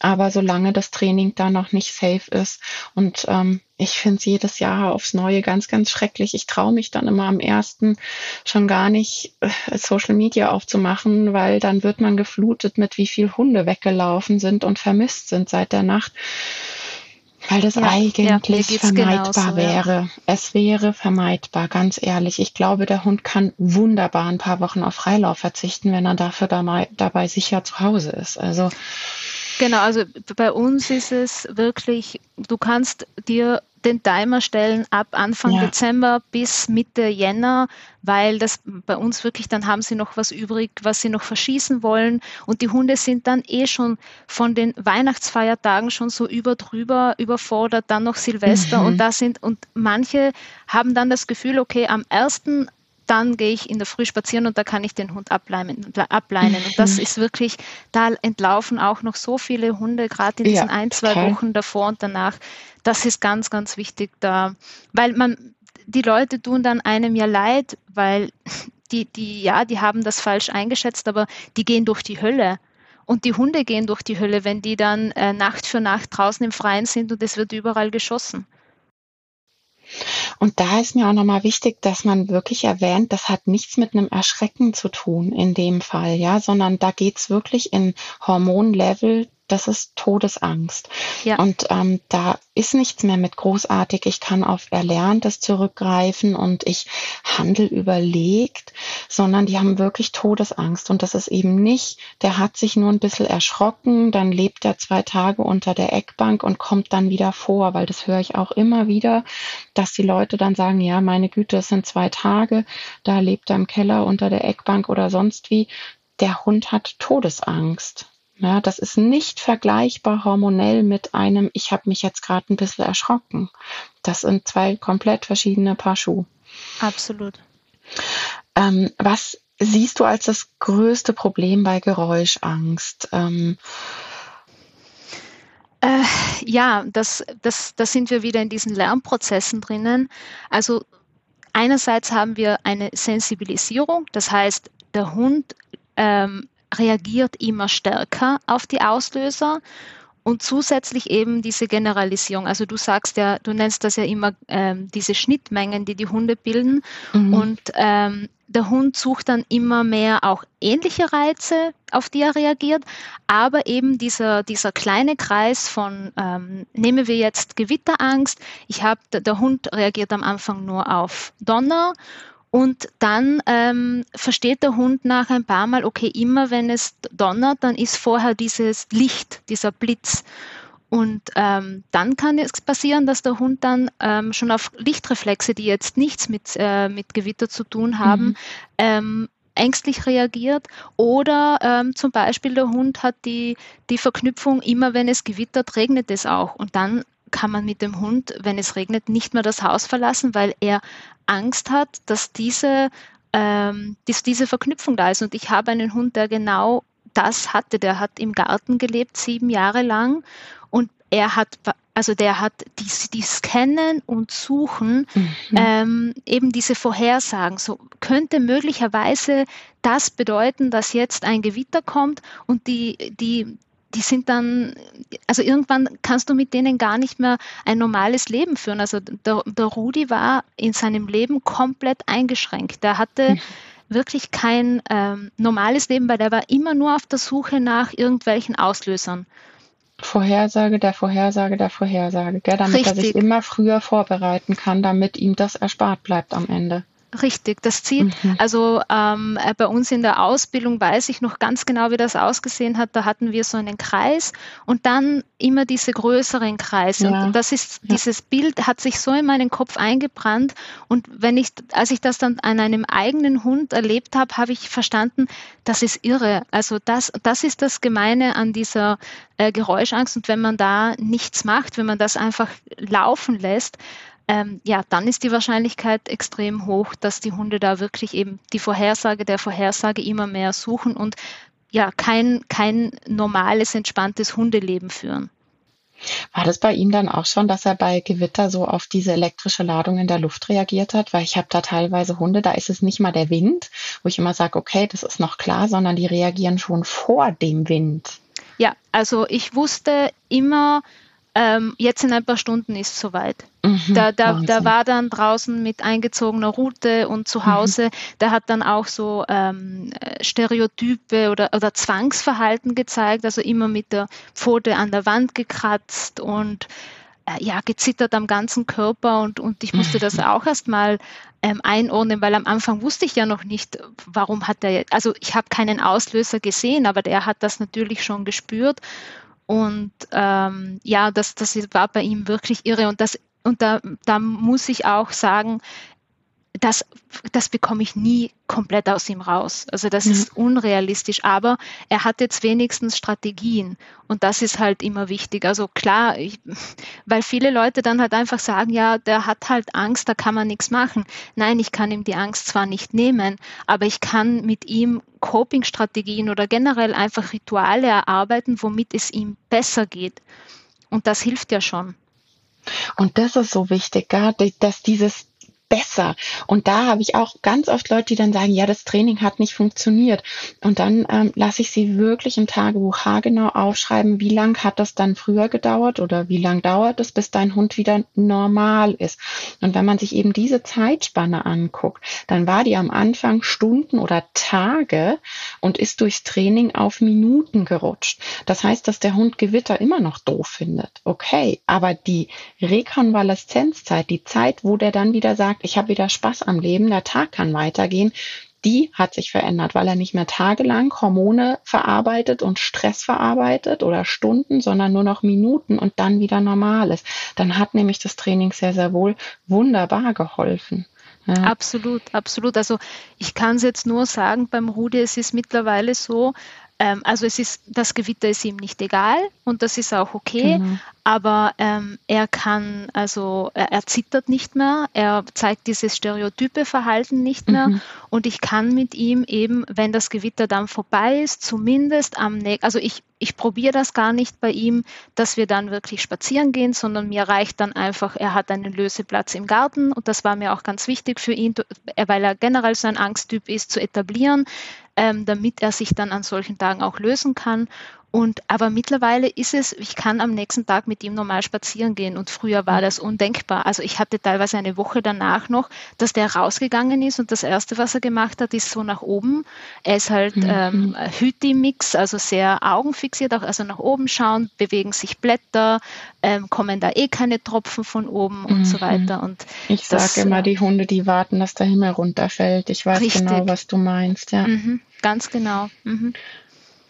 [0.00, 2.60] Aber solange das Training da noch nicht safe ist
[2.94, 6.34] und ähm, ich finde es jedes Jahr aufs Neue ganz, ganz schrecklich.
[6.34, 7.96] Ich traue mich dann immer am ersten
[8.44, 13.32] schon gar nicht äh, Social Media aufzumachen, weil dann wird man geflutet mit wie viel
[13.32, 16.12] Hunde weggelaufen sind und vermisst sind seit der Nacht.
[17.48, 19.92] Weil das ja, eigentlich ja, vermeidbar genauso, wäre.
[19.92, 20.08] Ja.
[20.26, 22.38] Es wäre vermeidbar, ganz ehrlich.
[22.38, 26.48] Ich glaube, der Hund kann wunderbar ein paar Wochen auf Freilauf verzichten, wenn er dafür
[26.48, 28.38] dabei, dabei sicher zu Hause ist.
[28.38, 28.70] Also
[29.58, 30.04] Genau, also
[30.36, 35.66] bei uns ist es wirklich, du kannst dir den Timer stellen ab Anfang ja.
[35.66, 37.68] Dezember bis Mitte Jänner,
[38.02, 41.82] weil das bei uns wirklich, dann haben sie noch was übrig, was sie noch verschießen
[41.82, 42.20] wollen.
[42.46, 47.84] Und die Hunde sind dann eh schon von den Weihnachtsfeiertagen schon so über drüber überfordert,
[47.88, 48.86] dann noch Silvester mhm.
[48.86, 50.32] und da sind, und manche
[50.68, 52.68] haben dann das Gefühl, okay, am ersten
[53.06, 55.92] dann gehe ich in der Früh spazieren und da kann ich den Hund ableinen.
[56.08, 56.64] ableinen.
[56.64, 57.02] Und das mhm.
[57.02, 57.56] ist wirklich,
[57.92, 61.30] da entlaufen auch noch so viele Hunde, gerade in diesen ja, ein, zwei okay.
[61.30, 62.36] Wochen davor und danach.
[62.82, 64.54] Das ist ganz, ganz wichtig da,
[64.92, 65.54] weil man,
[65.86, 68.30] die Leute tun dann einem ja leid, weil
[68.92, 72.58] die, die, ja, die haben das falsch eingeschätzt, aber die gehen durch die Hölle.
[73.06, 76.44] Und die Hunde gehen durch die Hölle, wenn die dann äh, Nacht für Nacht draußen
[76.44, 78.46] im Freien sind und es wird überall geschossen.
[80.38, 83.94] Und da ist mir auch nochmal wichtig, dass man wirklich erwähnt, das hat nichts mit
[83.94, 87.94] einem Erschrecken zu tun in dem Fall, ja, sondern da geht's wirklich in
[88.26, 90.88] Hormonlevel das ist Todesangst.
[91.22, 91.36] Ja.
[91.36, 94.04] Und ähm, da ist nichts mehr mit großartig.
[94.06, 96.86] Ich kann auf Erlerntes zurückgreifen und ich
[97.22, 98.72] handel überlegt,
[99.08, 100.90] sondern die haben wirklich Todesangst.
[100.90, 104.76] Und das ist eben nicht, der hat sich nur ein bisschen erschrocken, dann lebt er
[104.76, 108.50] zwei Tage unter der Eckbank und kommt dann wieder vor, weil das höre ich auch
[108.50, 109.22] immer wieder,
[109.74, 112.64] dass die Leute dann sagen, ja, meine Güte, es sind zwei Tage,
[113.04, 115.68] da lebt er im Keller unter der Eckbank oder sonst wie.
[116.20, 118.13] Der Hund hat Todesangst.
[118.44, 122.84] Ja, das ist nicht vergleichbar hormonell mit einem, ich habe mich jetzt gerade ein bisschen
[122.84, 123.48] erschrocken.
[124.02, 126.26] Das sind zwei komplett verschiedene Paar Schuhe.
[126.78, 127.40] Absolut.
[128.54, 133.08] Ähm, was siehst du als das größte Problem bei Geräuschangst?
[133.12, 133.56] Ähm,
[135.80, 136.02] äh,
[136.44, 140.10] ja, das, das, da sind wir wieder in diesen Lernprozessen drinnen.
[140.50, 140.84] Also
[141.54, 145.56] einerseits haben wir eine Sensibilisierung, das heißt, der Hund
[145.96, 146.46] ähm,
[146.78, 149.60] reagiert immer stärker auf die Auslöser
[150.24, 152.46] und zusätzlich eben diese Generalisierung.
[152.48, 156.34] Also du sagst ja, du nennst das ja immer ähm, diese Schnittmengen, die die Hunde
[156.34, 156.82] bilden.
[157.12, 157.34] Mhm.
[157.34, 162.84] Und ähm, der Hund sucht dann immer mehr auch ähnliche Reize, auf die er reagiert.
[163.26, 168.40] Aber eben dieser, dieser kleine Kreis von, ähm, nehmen wir jetzt Gewitterangst.
[168.66, 171.92] Ich habe, der Hund reagiert am Anfang nur auf Donner
[172.54, 177.58] und dann ähm, versteht der Hund nach ein paar Mal, okay, immer wenn es donnert,
[177.64, 180.22] dann ist vorher dieses Licht, dieser Blitz.
[180.88, 185.64] Und ähm, dann kann es passieren, dass der Hund dann ähm, schon auf Lichtreflexe, die
[185.64, 188.36] jetzt nichts mit, äh, mit Gewitter zu tun haben, mhm.
[188.78, 190.68] ähm, ängstlich reagiert.
[190.94, 193.56] Oder ähm, zum Beispiel der Hund hat die,
[193.90, 196.54] die Verknüpfung, immer wenn es gewittert, regnet es auch.
[196.54, 197.02] Und dann
[197.34, 200.80] kann man mit dem Hund, wenn es regnet, nicht mehr das Haus verlassen, weil er
[201.26, 202.90] Angst hat, dass diese,
[203.32, 205.20] ähm, dass diese Verknüpfung da ist.
[205.20, 207.80] Und ich habe einen Hund, der genau das hatte.
[207.80, 210.22] Der hat im Garten gelebt, sieben Jahre lang.
[210.70, 211.58] Und er hat,
[211.92, 215.28] also der hat die, die Scannen und Suchen, mhm.
[215.56, 217.58] ähm, eben diese Vorhersagen.
[217.58, 219.44] So könnte möglicherweise
[219.82, 223.58] das bedeuten, dass jetzt ein Gewitter kommt und die, die,
[223.94, 224.74] die sind dann,
[225.26, 228.80] also irgendwann kannst du mit denen gar nicht mehr ein normales Leben führen.
[228.80, 232.82] Also der, der Rudi war in seinem Leben komplett eingeschränkt.
[232.82, 233.40] Der hatte mhm.
[233.88, 238.56] wirklich kein ähm, normales Leben, weil er war immer nur auf der Suche nach irgendwelchen
[238.56, 239.26] Auslösern.
[239.98, 242.56] Vorhersage der Vorhersage der Vorhersage, gell?
[242.56, 242.96] damit Richtig.
[242.96, 246.84] er sich immer früher vorbereiten kann, damit ihm das erspart bleibt am Ende.
[247.22, 248.24] Richtig, das zieht.
[248.24, 248.36] Mhm.
[248.38, 252.16] Also ähm, äh, bei uns in der Ausbildung weiß ich noch ganz genau, wie das
[252.16, 252.90] ausgesehen hat.
[252.92, 254.32] Da hatten wir so einen Kreis
[254.66, 257.08] und dann immer diese größeren Kreise.
[257.08, 257.24] Ja.
[257.24, 257.94] Und das ist, ja.
[257.94, 260.54] dieses Bild hat sich so in meinen Kopf eingebrannt.
[260.88, 264.68] Und wenn ich, als ich das dann an einem eigenen Hund erlebt habe, habe ich
[264.68, 265.26] verstanden,
[265.64, 266.42] das ist irre.
[266.50, 268.98] Also das, das ist das Gemeine an dieser
[269.36, 270.16] äh, Geräuschangst.
[270.16, 272.48] Und wenn man da nichts macht, wenn man das einfach
[272.78, 273.78] laufen lässt,
[274.28, 278.58] ähm, ja, dann ist die Wahrscheinlichkeit extrem hoch, dass die Hunde da wirklich eben die
[278.58, 281.16] Vorhersage der Vorhersage immer mehr suchen und
[281.70, 285.30] ja, kein, kein normales, entspanntes Hundeleben führen.
[286.32, 289.62] War das bei ihm dann auch schon, dass er bei Gewitter so auf diese elektrische
[289.62, 291.12] Ladung in der Luft reagiert hat?
[291.12, 293.70] Weil ich habe da teilweise Hunde, da ist es nicht mal der Wind,
[294.02, 297.68] wo ich immer sage, okay, das ist noch klar, sondern die reagieren schon vor dem
[297.68, 298.18] Wind.
[298.58, 300.82] Ja, also ich wusste immer,
[301.34, 303.44] ähm, jetzt in ein paar Stunden ist es soweit.
[303.64, 307.46] Mhm, da, da, da war dann draußen mit eingezogener Route und zu mhm.
[307.46, 308.18] Hause, mhm.
[308.20, 314.06] der hat dann auch so ähm, Stereotype oder, oder Zwangsverhalten gezeigt, also immer mit der
[314.34, 316.68] Pfote an der Wand gekratzt und
[317.26, 320.24] äh, ja, gezittert am ganzen Körper und, und ich musste das mhm.
[320.24, 320.98] auch erstmal
[321.42, 325.34] ähm, einordnen, weil am Anfang wusste ich ja noch nicht, warum hat er, also ich
[325.34, 328.80] habe keinen Auslöser gesehen, aber der hat das natürlich schon gespürt
[329.46, 332.88] und ähm, ja, das, das war bei ihm wirklich irre.
[332.88, 335.60] Und, das, und da, da muss ich auch sagen,
[336.60, 336.84] das,
[337.32, 339.66] das bekomme ich nie komplett aus ihm raus.
[339.72, 340.12] Also das mhm.
[340.12, 345.44] ist unrealistisch, aber er hat jetzt wenigstens Strategien und das ist halt immer wichtig.
[345.44, 346.38] Also klar, ich,
[347.06, 350.46] weil viele Leute dann halt einfach sagen, ja, der hat halt Angst, da kann man
[350.46, 351.04] nichts machen.
[351.34, 353.36] Nein, ich kann ihm die Angst zwar nicht nehmen,
[353.66, 359.86] aber ich kann mit ihm Coping-Strategien oder generell einfach Rituale erarbeiten, womit es ihm besser
[359.86, 360.22] geht.
[360.88, 361.96] Und das hilft ja schon.
[362.96, 365.26] Und das ist so wichtig, dass dieses
[365.68, 366.14] besser.
[366.46, 369.40] Und da habe ich auch ganz oft Leute, die dann sagen, ja, das Training hat
[369.40, 370.22] nicht funktioniert.
[370.62, 374.94] Und dann ähm, lasse ich sie wirklich im Tagebuch haargenau aufschreiben, wie lang hat das
[374.94, 379.18] dann früher gedauert oder wie lang dauert es, bis dein Hund wieder normal ist.
[379.60, 384.24] Und wenn man sich eben diese Zeitspanne anguckt, dann war die am Anfang Stunden oder
[384.34, 385.18] Tage
[385.60, 388.20] und ist durchs Training auf Minuten gerutscht.
[388.46, 391.00] Das heißt, dass der Hund Gewitter immer noch doof findet.
[391.04, 392.28] Okay, aber die
[392.60, 397.04] Rekonvaleszenzzeit, die Zeit, wo der dann wieder sagt, ich habe wieder Spaß am Leben, der
[397.04, 398.12] Tag kann weitergehen,
[398.64, 404.04] die hat sich verändert, weil er nicht mehr tagelang Hormone verarbeitet und Stress verarbeitet oder
[404.04, 407.06] Stunden, sondern nur noch Minuten und dann wieder normal ist.
[407.36, 410.86] Dann hat nämlich das Training sehr, sehr wohl wunderbar geholfen.
[411.26, 411.34] Ja.
[411.34, 412.56] Absolut, absolut.
[412.56, 412.78] Also
[413.18, 416.34] ich kann es jetzt nur sagen, beim Rudi, es ist mittlerweile so,
[416.80, 420.58] ähm, also es ist, das Gewitter ist ihm nicht egal und das ist auch okay,
[420.58, 420.76] genau.
[421.04, 427.22] aber ähm, er kann, also er, er, zittert nicht mehr, er zeigt dieses stereotype Verhalten
[427.22, 427.80] nicht mehr mhm.
[428.10, 432.64] und ich kann mit ihm eben, wenn das Gewitter dann vorbei ist, zumindest am nächsten,
[432.64, 434.84] also ich, ich probiere das gar nicht bei ihm,
[435.14, 439.36] dass wir dann wirklich spazieren gehen, sondern mir reicht dann einfach, er hat einen Löseplatz
[439.36, 441.54] im Garten und das war mir auch ganz wichtig für ihn,
[442.06, 444.44] weil er generell so ein Angsttyp ist, zu etablieren
[444.96, 447.68] ähm, damit er sich dann an solchen Tagen auch lösen kann.
[448.14, 452.16] Und aber mittlerweile ist es, ich kann am nächsten Tag mit ihm normal spazieren gehen
[452.16, 453.66] und früher war das undenkbar.
[453.66, 457.76] Also ich hatte teilweise eine Woche danach noch, dass der rausgegangen ist und das erste,
[457.76, 459.44] was er gemacht hat, ist so nach oben.
[459.82, 460.44] Er ist halt mhm.
[460.46, 465.80] ähm, Hüti-Mix, also sehr augenfixiert, auch also nach oben schauen, bewegen sich Blätter,
[466.22, 468.64] ähm, kommen da eh keine Tropfen von oben und mhm.
[468.64, 469.24] so weiter.
[469.24, 472.70] Und ich sage immer, die Hunde, die warten, dass der Himmel runterfällt.
[472.70, 473.26] Ich weiß richtig.
[473.26, 474.46] genau, was du meinst, ja.
[474.46, 475.68] Mhm, ganz genau.
[475.82, 476.14] Mhm.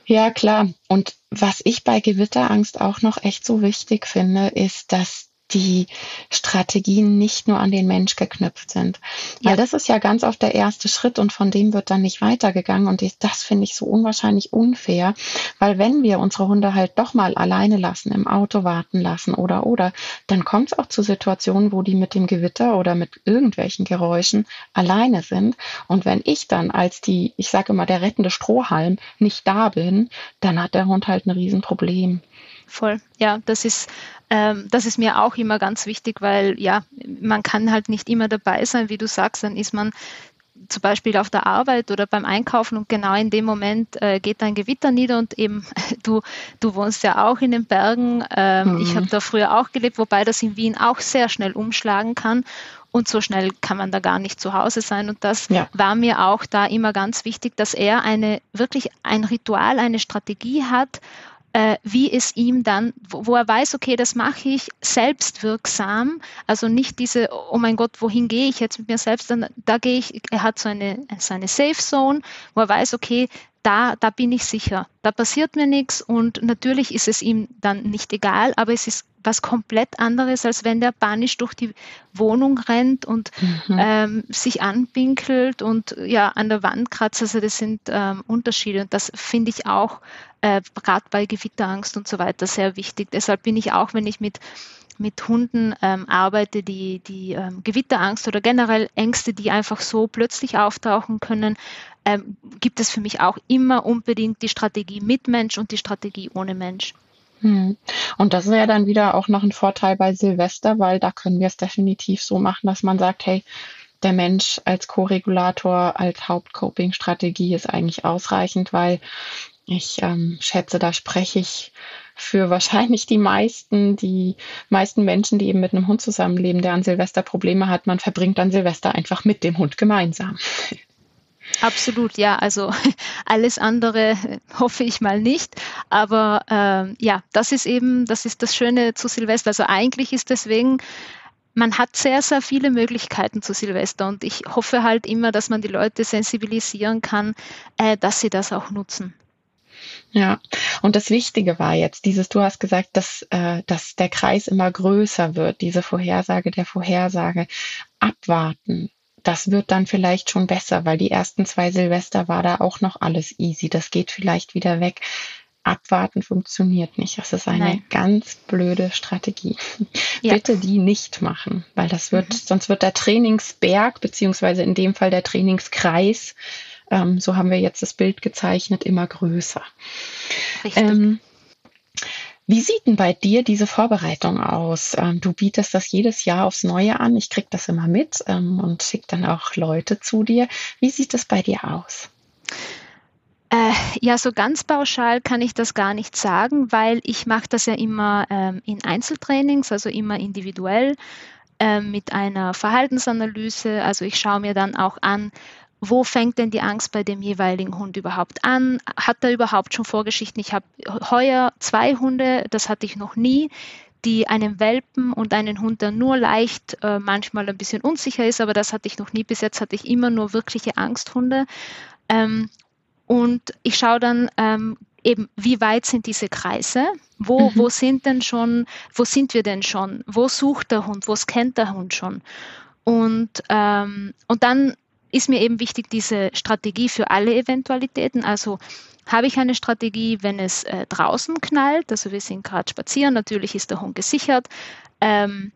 [0.06, 0.68] Ja, klar.
[0.88, 5.86] Und was ich bei Gewitterangst auch noch echt so wichtig finde, ist, dass die
[6.30, 9.00] Strategien nicht nur an den Mensch geknüpft sind.
[9.42, 9.56] Weil ja.
[9.56, 12.88] das ist ja ganz oft der erste Schritt und von dem wird dann nicht weitergegangen.
[12.88, 15.14] Und das finde ich so unwahrscheinlich unfair,
[15.58, 19.66] weil wenn wir unsere Hunde halt doch mal alleine lassen, im Auto warten lassen oder
[19.66, 19.92] oder,
[20.26, 24.46] dann kommt es auch zu Situationen, wo die mit dem Gewitter oder mit irgendwelchen Geräuschen
[24.72, 25.56] alleine sind.
[25.86, 30.10] Und wenn ich dann als die, ich sage immer, der rettende Strohhalm nicht da bin,
[30.40, 32.20] dann hat der Hund halt ein Riesenproblem.
[32.66, 33.88] Voll, ja, das ist
[34.30, 36.82] ähm, das ist mir auch immer ganz wichtig, weil ja,
[37.20, 39.92] man kann halt nicht immer dabei sein, wie du sagst, dann ist man
[40.68, 44.42] zum Beispiel auf der Arbeit oder beim Einkaufen und genau in dem Moment äh, geht
[44.42, 45.66] ein Gewitter nieder und eben
[46.02, 46.22] du,
[46.60, 48.24] du wohnst ja auch in den Bergen.
[48.34, 48.80] Ähm, mhm.
[48.80, 52.44] Ich habe da früher auch gelebt, wobei das in Wien auch sehr schnell umschlagen kann.
[52.92, 55.08] Und so schnell kann man da gar nicht zu Hause sein.
[55.08, 55.68] Und das ja.
[55.72, 60.62] war mir auch da immer ganz wichtig, dass er eine wirklich ein Ritual, eine Strategie
[60.62, 61.00] hat,
[61.54, 66.68] äh, wie es ihm dann, wo, wo er weiß, okay, das mache ich selbstwirksam, also
[66.68, 69.98] nicht diese, oh mein Gott, wohin gehe ich jetzt mit mir selbst, dann, da gehe
[69.98, 72.22] ich, er hat so eine, so Safe Zone,
[72.54, 73.28] wo er weiß, okay,
[73.64, 77.82] da, da bin ich sicher, da passiert mir nichts und natürlich ist es ihm dann
[77.82, 81.74] nicht egal, aber es ist was komplett anderes, als wenn der panisch durch die
[82.12, 83.76] Wohnung rennt und mhm.
[83.78, 87.22] ähm, sich anpinkelt und ja an der Wand kratzt.
[87.22, 90.00] Also das sind ähm, Unterschiede und das finde ich auch
[90.42, 93.10] äh, gerade bei Gewitterangst und so weiter sehr wichtig.
[93.12, 94.40] Deshalb bin ich auch, wenn ich mit
[94.98, 100.58] mit Hunden ähm, arbeite, die, die ähm, Gewitterangst oder generell Ängste, die einfach so plötzlich
[100.58, 101.56] auftauchen können,
[102.04, 106.30] ähm, gibt es für mich auch immer unbedingt die Strategie mit Mensch und die Strategie
[106.34, 106.94] ohne Mensch.
[107.40, 107.76] Hm.
[108.16, 111.46] Und das wäre dann wieder auch noch ein Vorteil bei Silvester, weil da können wir
[111.46, 113.44] es definitiv so machen, dass man sagt, hey,
[114.02, 119.00] der Mensch als Co-Regulator, als Hauptcoping-Strategie ist eigentlich ausreichend, weil
[119.66, 121.72] ich ähm, schätze, da spreche ich
[122.14, 124.36] für wahrscheinlich die meisten, die
[124.68, 127.86] meisten Menschen, die eben mit einem Hund zusammenleben, der an Silvester Probleme hat.
[127.86, 130.38] Man verbringt dann Silvester einfach mit dem Hund gemeinsam.
[131.60, 132.36] Absolut, ja.
[132.36, 132.72] Also
[133.26, 134.16] alles andere
[134.58, 135.56] hoffe ich mal nicht.
[135.90, 139.50] Aber ähm, ja, das ist eben, das ist das Schöne zu Silvester.
[139.50, 140.78] Also eigentlich ist deswegen
[141.54, 145.62] man hat sehr, sehr viele Möglichkeiten zu Silvester und ich hoffe halt immer, dass man
[145.62, 147.34] die Leute sensibilisieren kann,
[147.76, 149.14] äh, dass sie das auch nutzen.
[150.12, 150.40] Ja,
[150.82, 154.70] und das Wichtige war jetzt dieses, du hast gesagt, dass, äh, dass der Kreis immer
[154.70, 157.46] größer wird, diese Vorhersage der Vorhersage.
[157.98, 158.90] Abwarten,
[159.24, 163.00] das wird dann vielleicht schon besser, weil die ersten zwei Silvester war da auch noch
[163.00, 163.68] alles easy.
[163.68, 165.00] Das geht vielleicht wieder weg.
[165.64, 167.16] Abwarten funktioniert nicht.
[167.16, 167.84] Das ist eine Nein.
[167.88, 169.56] ganz blöde Strategie.
[170.20, 170.34] Ja.
[170.34, 172.36] Bitte die nicht machen, weil das wird, mhm.
[172.36, 176.34] sonst wird der Trainingsberg, beziehungsweise in dem Fall der Trainingskreis,
[176.90, 179.62] ähm, so haben wir jetzt das Bild gezeichnet, immer größer.
[180.64, 180.82] Richtig.
[180.82, 181.20] Ähm,
[182.46, 184.94] wie sieht denn bei dir diese Vorbereitung aus?
[184.98, 187.16] Ähm, du bietest das jedes Jahr aufs Neue an.
[187.16, 190.48] Ich kriege das immer mit ähm, und schicke dann auch Leute zu dir.
[190.78, 192.10] Wie sieht das bei dir aus?
[193.48, 197.64] Äh, ja, so ganz pauschal kann ich das gar nicht sagen, weil ich mache das
[197.64, 200.96] ja immer ähm, in Einzeltrainings, also immer individuell
[201.58, 203.82] ähm, mit einer Verhaltensanalyse.
[203.82, 205.32] Also ich schaue mir dann auch an,
[205.90, 208.78] wo fängt denn die Angst bei dem jeweiligen Hund überhaupt an?
[208.96, 210.40] Hat er überhaupt schon Vorgeschichten?
[210.40, 210.66] Ich habe
[211.10, 213.50] heuer zwei Hunde, das hatte ich noch nie,
[214.04, 218.40] die einen Welpen und einen Hund, der nur leicht äh, manchmal ein bisschen unsicher ist,
[218.40, 219.24] aber das hatte ich noch nie.
[219.24, 221.46] Bis jetzt hatte ich immer nur wirkliche Angsthunde.
[222.08, 222.50] Ähm,
[223.06, 226.86] und ich schaue dann ähm, eben, wie weit sind diese Kreise?
[227.18, 227.56] Wo, mhm.
[227.56, 230.02] wo sind denn schon, wo sind wir denn schon?
[230.06, 231.08] Wo sucht der Hund?
[231.08, 232.22] Wo scannt der Hund schon?
[232.84, 234.74] Und, ähm, und dann
[235.14, 238.24] ist mir eben wichtig, diese Strategie für alle Eventualitäten.
[238.24, 238.58] Also
[239.06, 243.54] habe ich eine Strategie, wenn es äh, draußen knallt, also wir sind gerade spazieren, natürlich
[243.54, 244.48] ist der Hund gesichert,
[245.00, 245.52] ähm,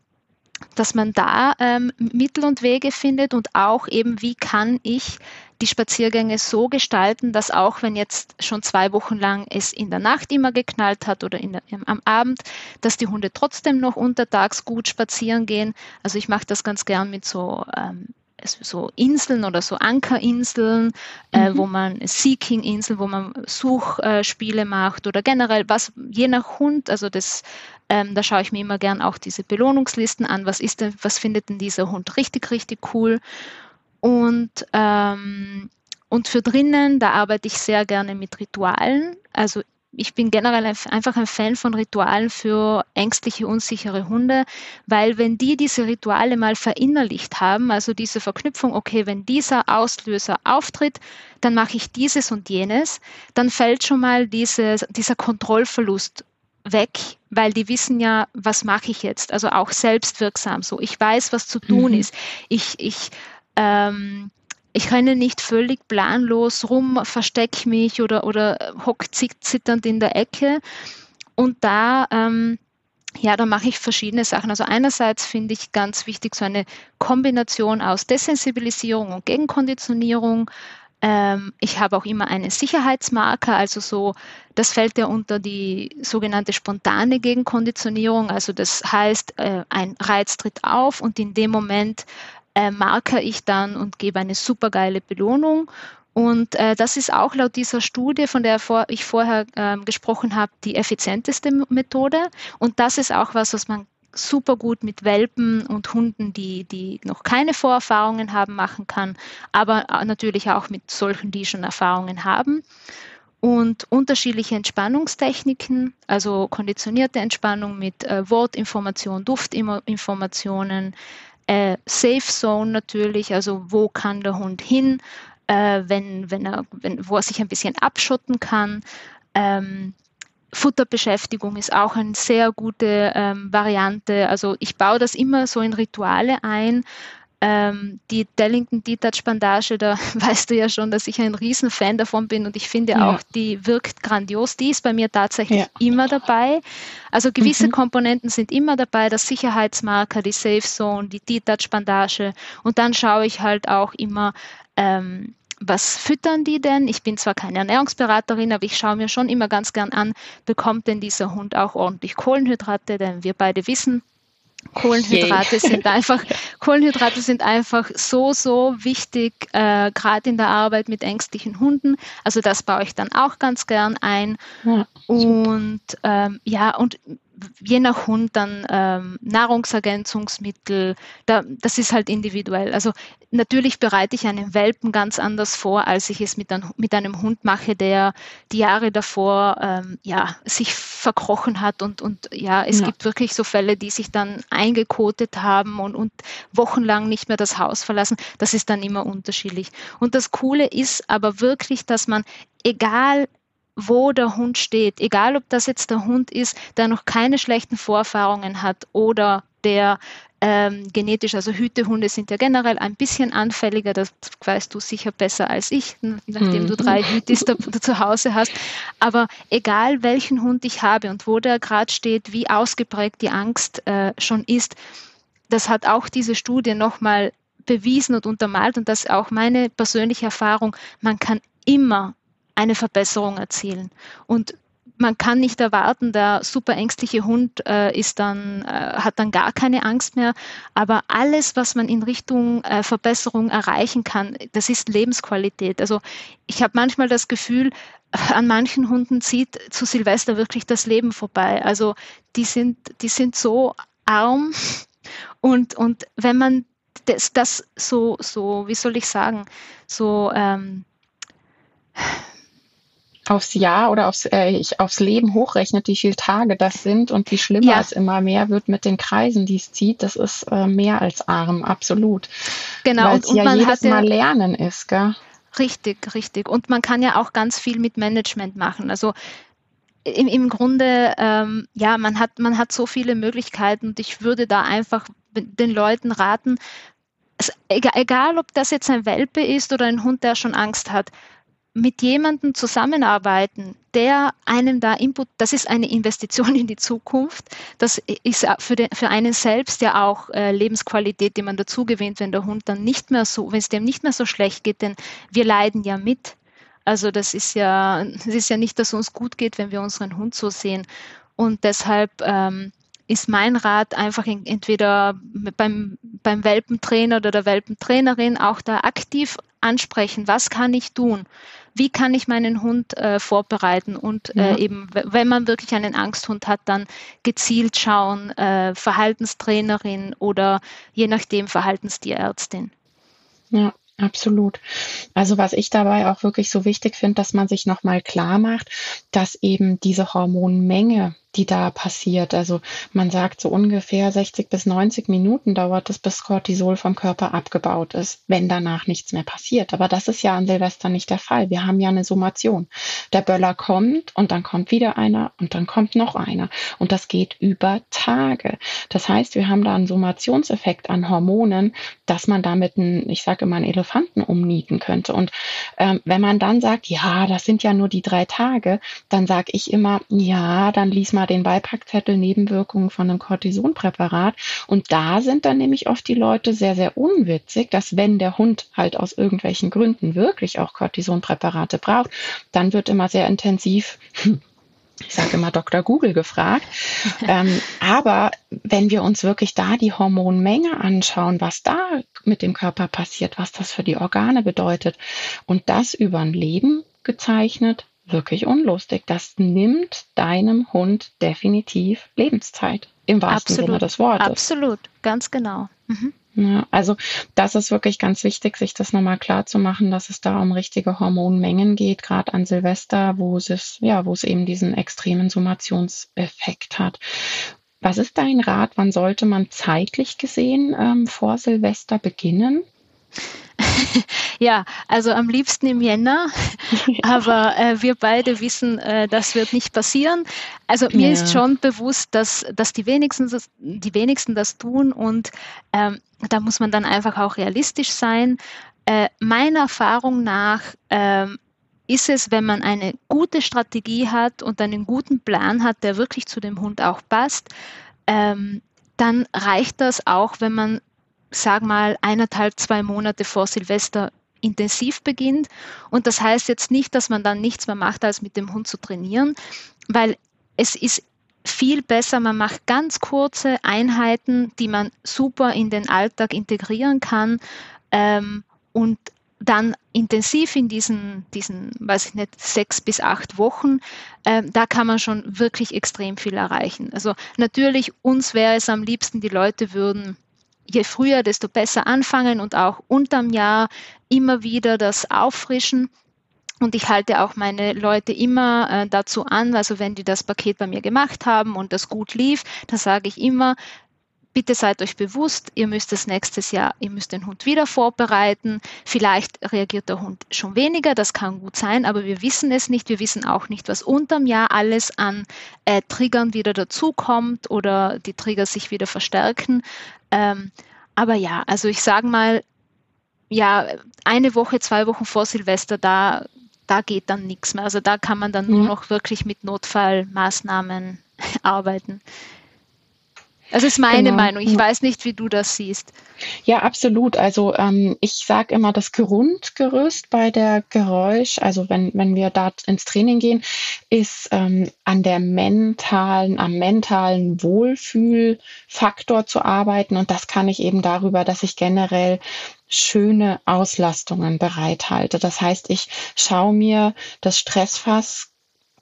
[0.75, 5.17] dass man da ähm, Mittel und Wege findet und auch eben, wie kann ich
[5.61, 9.99] die Spaziergänge so gestalten, dass auch wenn jetzt schon zwei Wochen lang es in der
[9.99, 12.39] Nacht immer geknallt hat oder der, am Abend,
[12.81, 15.73] dass die Hunde trotzdem noch untertags gut spazieren gehen.
[16.03, 18.07] Also ich mache das ganz gern mit so ähm,
[18.45, 20.91] so Inseln oder so Ankerinseln,
[21.31, 21.57] äh, mhm.
[21.57, 27.43] wo man Seeking-Inseln, wo man Suchspiele macht oder generell was, je nach Hund, also das,
[27.89, 31.19] ähm, da schaue ich mir immer gern auch diese Belohnungslisten an, was ist denn, was
[31.19, 33.19] findet denn dieser Hund richtig, richtig cool.
[34.01, 35.69] Und ähm,
[36.09, 39.15] und für drinnen, da arbeite ich sehr gerne mit Ritualen.
[39.31, 44.45] Also ich bin generell einfach ein Fan von Ritualen für ängstliche, unsichere Hunde,
[44.85, 50.37] weil wenn die diese Rituale mal verinnerlicht haben, also diese Verknüpfung, okay, wenn dieser Auslöser
[50.43, 50.99] auftritt,
[51.41, 53.01] dann mache ich dieses und jenes,
[53.33, 56.23] dann fällt schon mal diese, dieser Kontrollverlust
[56.63, 56.99] weg,
[57.31, 60.79] weil die wissen ja, was mache ich jetzt, also auch selbstwirksam so.
[60.79, 61.99] Ich weiß, was zu tun mhm.
[61.99, 62.13] ist.
[62.47, 63.09] Ich, ich
[63.55, 64.29] ähm,
[64.79, 70.61] ich renne nicht völlig planlos rum, verstecke mich oder, oder hock zitternd in der Ecke.
[71.35, 72.59] Und da, ähm,
[73.19, 74.49] ja, da mache ich verschiedene Sachen.
[74.49, 76.63] Also einerseits finde ich ganz wichtig so eine
[76.97, 80.49] Kombination aus Desensibilisierung und Gegenkonditionierung.
[81.01, 84.15] Ähm, ich habe auch immer einen Sicherheitsmarker, also so,
[84.55, 88.29] das fällt ja unter die sogenannte spontane Gegenkonditionierung.
[88.31, 92.05] Also das heißt, äh, ein Reiz tritt auf und in dem Moment
[92.59, 95.71] äh, marker ich dann und gebe eine supergeile Belohnung.
[96.13, 100.35] Und äh, das ist auch laut dieser Studie, von der vor, ich vorher äh, gesprochen
[100.35, 102.17] habe, die effizienteste Methode.
[102.57, 106.99] Und das ist auch was, was man super gut mit Welpen und Hunden, die, die
[107.05, 109.15] noch keine Vorerfahrungen haben, machen kann,
[109.53, 112.63] aber äh, natürlich auch mit solchen, die schon Erfahrungen haben.
[113.41, 120.93] und unterschiedliche Entspannungstechniken, also konditionierte Entspannung mit äh, Wortinformation, Duftinformationen,
[121.49, 125.01] äh, Safe Zone natürlich, also wo kann der Hund hin,
[125.47, 128.81] äh, wenn, wenn er, wenn, wo er sich ein bisschen abschotten kann.
[129.33, 129.95] Ähm,
[130.53, 134.29] Futterbeschäftigung ist auch eine sehr gute ähm, Variante.
[134.29, 136.83] Also ich baue das immer so in Rituale ein,
[137.41, 142.27] ähm, die Dellington Detach Bandage, da weißt du ja schon, dass ich ein Riesenfan davon
[142.27, 143.09] bin und ich finde ja.
[143.09, 144.57] auch, die wirkt grandios.
[144.57, 145.67] Die ist bei mir tatsächlich ja.
[145.79, 146.61] immer dabei.
[147.11, 147.71] Also gewisse mhm.
[147.71, 152.33] Komponenten sind immer dabei, das Sicherheitsmarker, die Safe Zone, die Detach Bandage
[152.63, 154.33] und dann schaue ich halt auch immer,
[154.75, 156.87] ähm, was füttern die denn?
[156.87, 160.13] Ich bin zwar keine Ernährungsberaterin, aber ich schaue mir schon immer ganz gern an,
[160.45, 162.97] bekommt denn dieser Hund auch ordentlich Kohlenhydrate?
[162.97, 164.01] Denn wir beide wissen,
[164.73, 165.59] Kohlenhydrate Yay.
[165.59, 166.23] sind einfach,
[166.59, 171.97] Kohlenhydrate sind einfach so, so wichtig, äh, gerade in der Arbeit mit ängstlichen Hunden.
[172.23, 174.37] Also das baue ich dann auch ganz gern ein.
[174.63, 176.99] Ja, und ähm, ja, und
[177.59, 182.73] je nach Hund dann ähm, Nahrungsergänzungsmittel, da, das ist halt individuell.
[182.73, 182.91] Also
[183.31, 187.21] natürlich bereite ich einen Welpen ganz anders vor, als ich es mit, ein, mit einem
[187.21, 188.13] Hund mache, der
[188.51, 192.87] die Jahre davor ähm, ja, sich verkrochen hat und, und ja, es ja.
[192.87, 196.11] gibt wirklich so Fälle, die sich dann eingekotet haben und, und
[196.51, 198.17] wochenlang nicht mehr das Haus verlassen.
[198.37, 199.71] Das ist dann immer unterschiedlich.
[199.99, 202.23] Und das Coole ist aber wirklich, dass man
[202.63, 203.27] egal
[203.87, 207.77] wo der Hund steht, egal ob das jetzt der Hund ist, der noch keine schlechten
[207.77, 209.99] Vorerfahrungen hat oder der
[210.41, 214.13] ähm, genetisch, also Hütehunde sind ja generell ein bisschen anfälliger, das
[214.43, 216.67] weißt du sicher besser als ich, nachdem mhm.
[216.67, 217.43] du drei Hütis
[217.81, 218.51] zu Hause hast.
[218.99, 223.85] Aber egal welchen Hund ich habe und wo der gerade steht, wie ausgeprägt die Angst
[223.85, 224.75] äh, schon ist,
[225.49, 227.33] das hat auch diese Studie nochmal
[227.65, 232.15] bewiesen und untermalt und das ist auch meine persönliche Erfahrung, man kann immer
[232.59, 233.89] eine Verbesserung erzielen.
[234.27, 234.53] Und
[234.97, 239.53] man kann nicht erwarten, der super ängstliche Hund äh, ist dann, äh, hat dann gar
[239.53, 240.33] keine Angst mehr.
[240.73, 245.79] Aber alles, was man in Richtung äh, Verbesserung erreichen kann, das ist Lebensqualität.
[245.79, 246.01] Also
[246.47, 247.71] ich habe manchmal das Gefühl,
[248.11, 251.63] an manchen Hunden zieht zu Silvester wirklich das Leben vorbei.
[251.63, 251.95] Also
[252.35, 254.51] die sind, die sind so arm
[255.39, 256.65] und, und wenn man
[257.05, 259.45] das, das so, so, wie soll ich sagen,
[259.87, 260.83] so ähm,
[263.29, 267.29] aufs Jahr oder aufs, äh, ich, aufs Leben hochrechnet, wie viele Tage das sind und
[267.31, 267.79] wie schlimmer ja.
[267.79, 271.27] es immer mehr wird mit den Kreisen, die es zieht, das ist äh, mehr als
[271.27, 272.29] arm, absolut.
[272.83, 273.05] Genau.
[273.05, 275.15] Weil es ja man jedes Mal Lernen ist, gell?
[275.57, 276.47] Richtig, richtig.
[276.47, 278.89] Und man kann ja auch ganz viel mit Management machen.
[278.89, 279.13] Also
[280.03, 284.47] im, im Grunde, ähm, ja, man hat, man hat so viele Möglichkeiten und ich würde
[284.47, 286.57] da einfach den Leuten raten,
[287.67, 291.11] egal, egal ob das jetzt ein Welpe ist oder ein Hund, der schon Angst hat,
[291.81, 297.45] mit jemandem zusammenarbeiten, der einem da Input, das ist eine Investition in die Zukunft.
[297.77, 302.19] Das ist für, den, für einen selbst ja auch äh, Lebensqualität, die man dazu gewinnt,
[302.19, 304.81] wenn der Hund dann nicht mehr so, wenn es dem nicht mehr so schlecht geht,
[304.81, 304.95] denn
[305.31, 306.35] wir leiden ja mit.
[306.85, 309.81] Also das ist ja, das ist ja nicht, dass es uns gut geht, wenn wir
[309.81, 310.87] unseren Hund so sehen.
[311.35, 312.71] Und deshalb ähm,
[313.07, 315.19] ist mein Rat einfach in, entweder
[315.57, 321.25] beim, beim Welpentrainer oder der Welpentrainerin auch da aktiv ansprechen, was kann ich tun?
[321.73, 324.57] Wie kann ich meinen Hund äh, vorbereiten und äh, ja.
[324.57, 326.85] eben, wenn man wirklich einen Angsthund hat, dann
[327.23, 330.61] gezielt schauen, äh, Verhaltenstrainerin oder
[330.93, 332.71] je nachdem Verhaltenstierärztin.
[333.49, 334.61] Ja, Absolut.
[335.13, 338.69] Also was ich dabei auch wirklich so wichtig finde, dass man sich nochmal klar macht,
[339.11, 342.33] dass eben diese Hormonmenge, die da passiert.
[342.33, 342.59] Also
[342.91, 347.93] man sagt so ungefähr 60 bis 90 Minuten dauert es, bis Cortisol vom Körper abgebaut
[347.93, 349.73] ist, wenn danach nichts mehr passiert.
[349.73, 351.49] Aber das ist ja an Silvester nicht der Fall.
[351.49, 352.67] Wir haben ja eine Summation.
[353.13, 356.49] Der Böller kommt und dann kommt wieder einer und dann kommt noch einer.
[356.79, 358.57] Und das geht über Tage.
[358.89, 361.75] Das heißt, wir haben da einen Summationseffekt an Hormonen,
[362.07, 365.13] dass man damit einen, ich sage immer, einen Elefanten umnieten könnte.
[365.13, 365.31] Und
[365.77, 369.51] ähm, wenn man dann sagt, ja, das sind ja nur die drei Tage, dann sage
[369.53, 374.35] ich immer, ja, dann lies mal mal den Beipackzettel Nebenwirkungen von einem Cortisonpräparat.
[374.67, 378.69] Und da sind dann nämlich oft die Leute sehr, sehr unwitzig, dass wenn der Hund
[378.75, 382.11] halt aus irgendwelchen Gründen wirklich auch Cortisonpräparate braucht,
[382.51, 383.99] dann wird immer sehr intensiv
[385.07, 385.81] ich sage immer Dr.
[385.81, 386.65] Google gefragt.
[387.27, 391.77] ähm, aber wenn wir uns wirklich da die Hormonmenge anschauen, was da
[392.25, 394.97] mit dem Körper passiert, was das für die Organe bedeutet
[395.45, 399.03] und das über ein Leben gezeichnet, wirklich unlustig.
[399.05, 403.67] Das nimmt deinem Hund definitiv Lebenszeit, im wahrsten Absolut.
[403.67, 404.27] Sinne des Wortes.
[404.27, 405.69] Absolut, ganz genau.
[405.87, 406.13] Mhm.
[406.35, 406.95] Ja, also
[407.35, 410.51] das ist wirklich ganz wichtig, sich das nochmal klar zu machen, dass es da um
[410.51, 416.79] richtige Hormonmengen geht, gerade an Silvester, wo es, ja, wo es eben diesen extremen Summationseffekt
[416.79, 416.99] hat.
[417.81, 418.71] Was ist dein Rat?
[418.75, 422.63] Wann sollte man zeitlich gesehen ähm, vor Silvester beginnen?
[424.39, 426.27] ja, also am liebsten im Jänner,
[427.03, 430.23] aber äh, wir beide wissen, äh, das wird nicht passieren.
[430.67, 431.13] Also mir ja.
[431.13, 435.31] ist schon bewusst, dass, dass die, wenigsten das, die wenigsten das tun und
[435.73, 435.99] ähm,
[436.29, 438.37] da muss man dann einfach auch realistisch sein.
[438.85, 441.37] Äh, meiner Erfahrung nach ähm,
[441.87, 446.27] ist es, wenn man eine gute Strategie hat und einen guten Plan hat, der wirklich
[446.27, 447.49] zu dem Hund auch passt,
[448.05, 448.61] ähm,
[448.97, 450.81] dann reicht das auch, wenn man
[451.31, 454.11] sag mal, eineinhalb, zwei Monate vor Silvester
[454.41, 455.47] intensiv beginnt.
[455.89, 458.67] Und das heißt jetzt nicht, dass man dann nichts mehr macht, als mit dem Hund
[458.67, 459.35] zu trainieren,
[459.87, 460.17] weil
[460.57, 461.03] es ist
[461.45, 467.39] viel besser, man macht ganz kurze Einheiten, die man super in den Alltag integrieren kann
[467.91, 468.99] ähm, und
[469.39, 473.79] dann intensiv in diesen, diesen, weiß ich nicht, sechs bis acht Wochen,
[474.25, 476.91] äh, da kann man schon wirklich extrem viel erreichen.
[476.93, 480.17] Also natürlich, uns wäre es am liebsten, die Leute würden
[480.73, 483.69] je früher, desto besser anfangen und auch unterm Jahr
[484.09, 485.89] immer wieder das auffrischen.
[486.59, 490.57] Und ich halte auch meine Leute immer äh, dazu an, also wenn die das Paket
[490.57, 493.55] bei mir gemacht haben und das gut lief, dann sage ich immer,
[494.39, 498.61] bitte seid euch bewusst, ihr müsst das nächstes Jahr, ihr müsst den Hund wieder vorbereiten.
[498.85, 502.87] Vielleicht reagiert der Hund schon weniger, das kann gut sein, aber wir wissen es nicht.
[502.87, 505.25] Wir wissen auch nicht, was unterm Jahr alles an
[505.65, 509.61] äh, Triggern wieder dazukommt oder die Trigger sich wieder verstärken.
[510.09, 510.51] Ähm,
[510.95, 512.41] aber ja, also ich sage mal,
[513.27, 513.67] ja,
[514.05, 516.23] eine Woche, zwei Wochen vor Silvester, da,
[516.65, 517.65] da geht dann nichts mehr.
[517.65, 520.97] Also da kann man dann nur noch wirklich mit Notfallmaßnahmen
[521.43, 521.99] arbeiten.
[523.51, 524.15] Das ist meine genau.
[524.15, 524.43] Meinung.
[524.43, 525.91] Ich weiß nicht, wie du das siehst.
[526.43, 527.17] Ja, absolut.
[527.17, 532.51] Also ähm, ich sage immer, das Grundgerüst bei der Geräusch, also wenn, wenn wir da
[532.67, 533.43] ins Training gehen,
[533.89, 539.97] ist ähm, an der mentalen, am mentalen Wohlfühlfaktor zu arbeiten.
[539.97, 542.19] Und das kann ich eben darüber, dass ich generell
[542.67, 545.17] schöne Auslastungen bereithalte.
[545.17, 548.31] Das heißt, ich schaue mir das Stressfass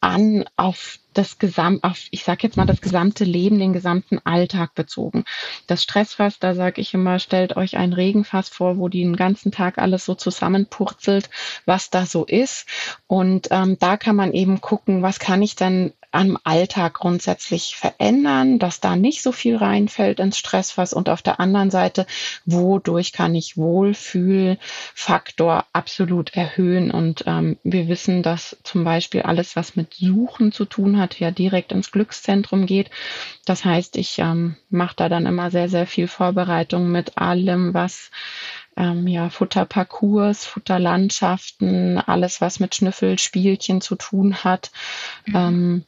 [0.01, 4.75] an auf das Gesamt, auf, ich sage jetzt mal, das gesamte Leben, den gesamten Alltag
[4.75, 5.25] bezogen.
[5.65, 9.77] Das Stressfass, da sage ich immer, stellt euch ein Regenfass vor, wo den ganzen Tag
[9.77, 11.29] alles so zusammenpurzelt,
[11.65, 12.67] was da so ist.
[13.07, 18.59] Und ähm, da kann man eben gucken, was kann ich dann am Alltag grundsätzlich verändern,
[18.59, 22.05] dass da nicht so viel reinfällt ins Stressfass und auf der anderen Seite,
[22.45, 29.75] wodurch kann ich Wohlfühlfaktor absolut erhöhen und ähm, wir wissen, dass zum Beispiel alles, was
[29.75, 32.89] mit Suchen zu tun hat, ja direkt ins Glückszentrum geht.
[33.45, 38.11] Das heißt, ich ähm, mache da dann immer sehr, sehr viel Vorbereitung mit allem, was
[38.77, 44.71] ähm, ja, Futterparcours, Futterlandschaften, alles, was mit Schnüffelspielchen zu tun hat.
[45.25, 45.35] Mhm.
[45.35, 45.85] Ähm,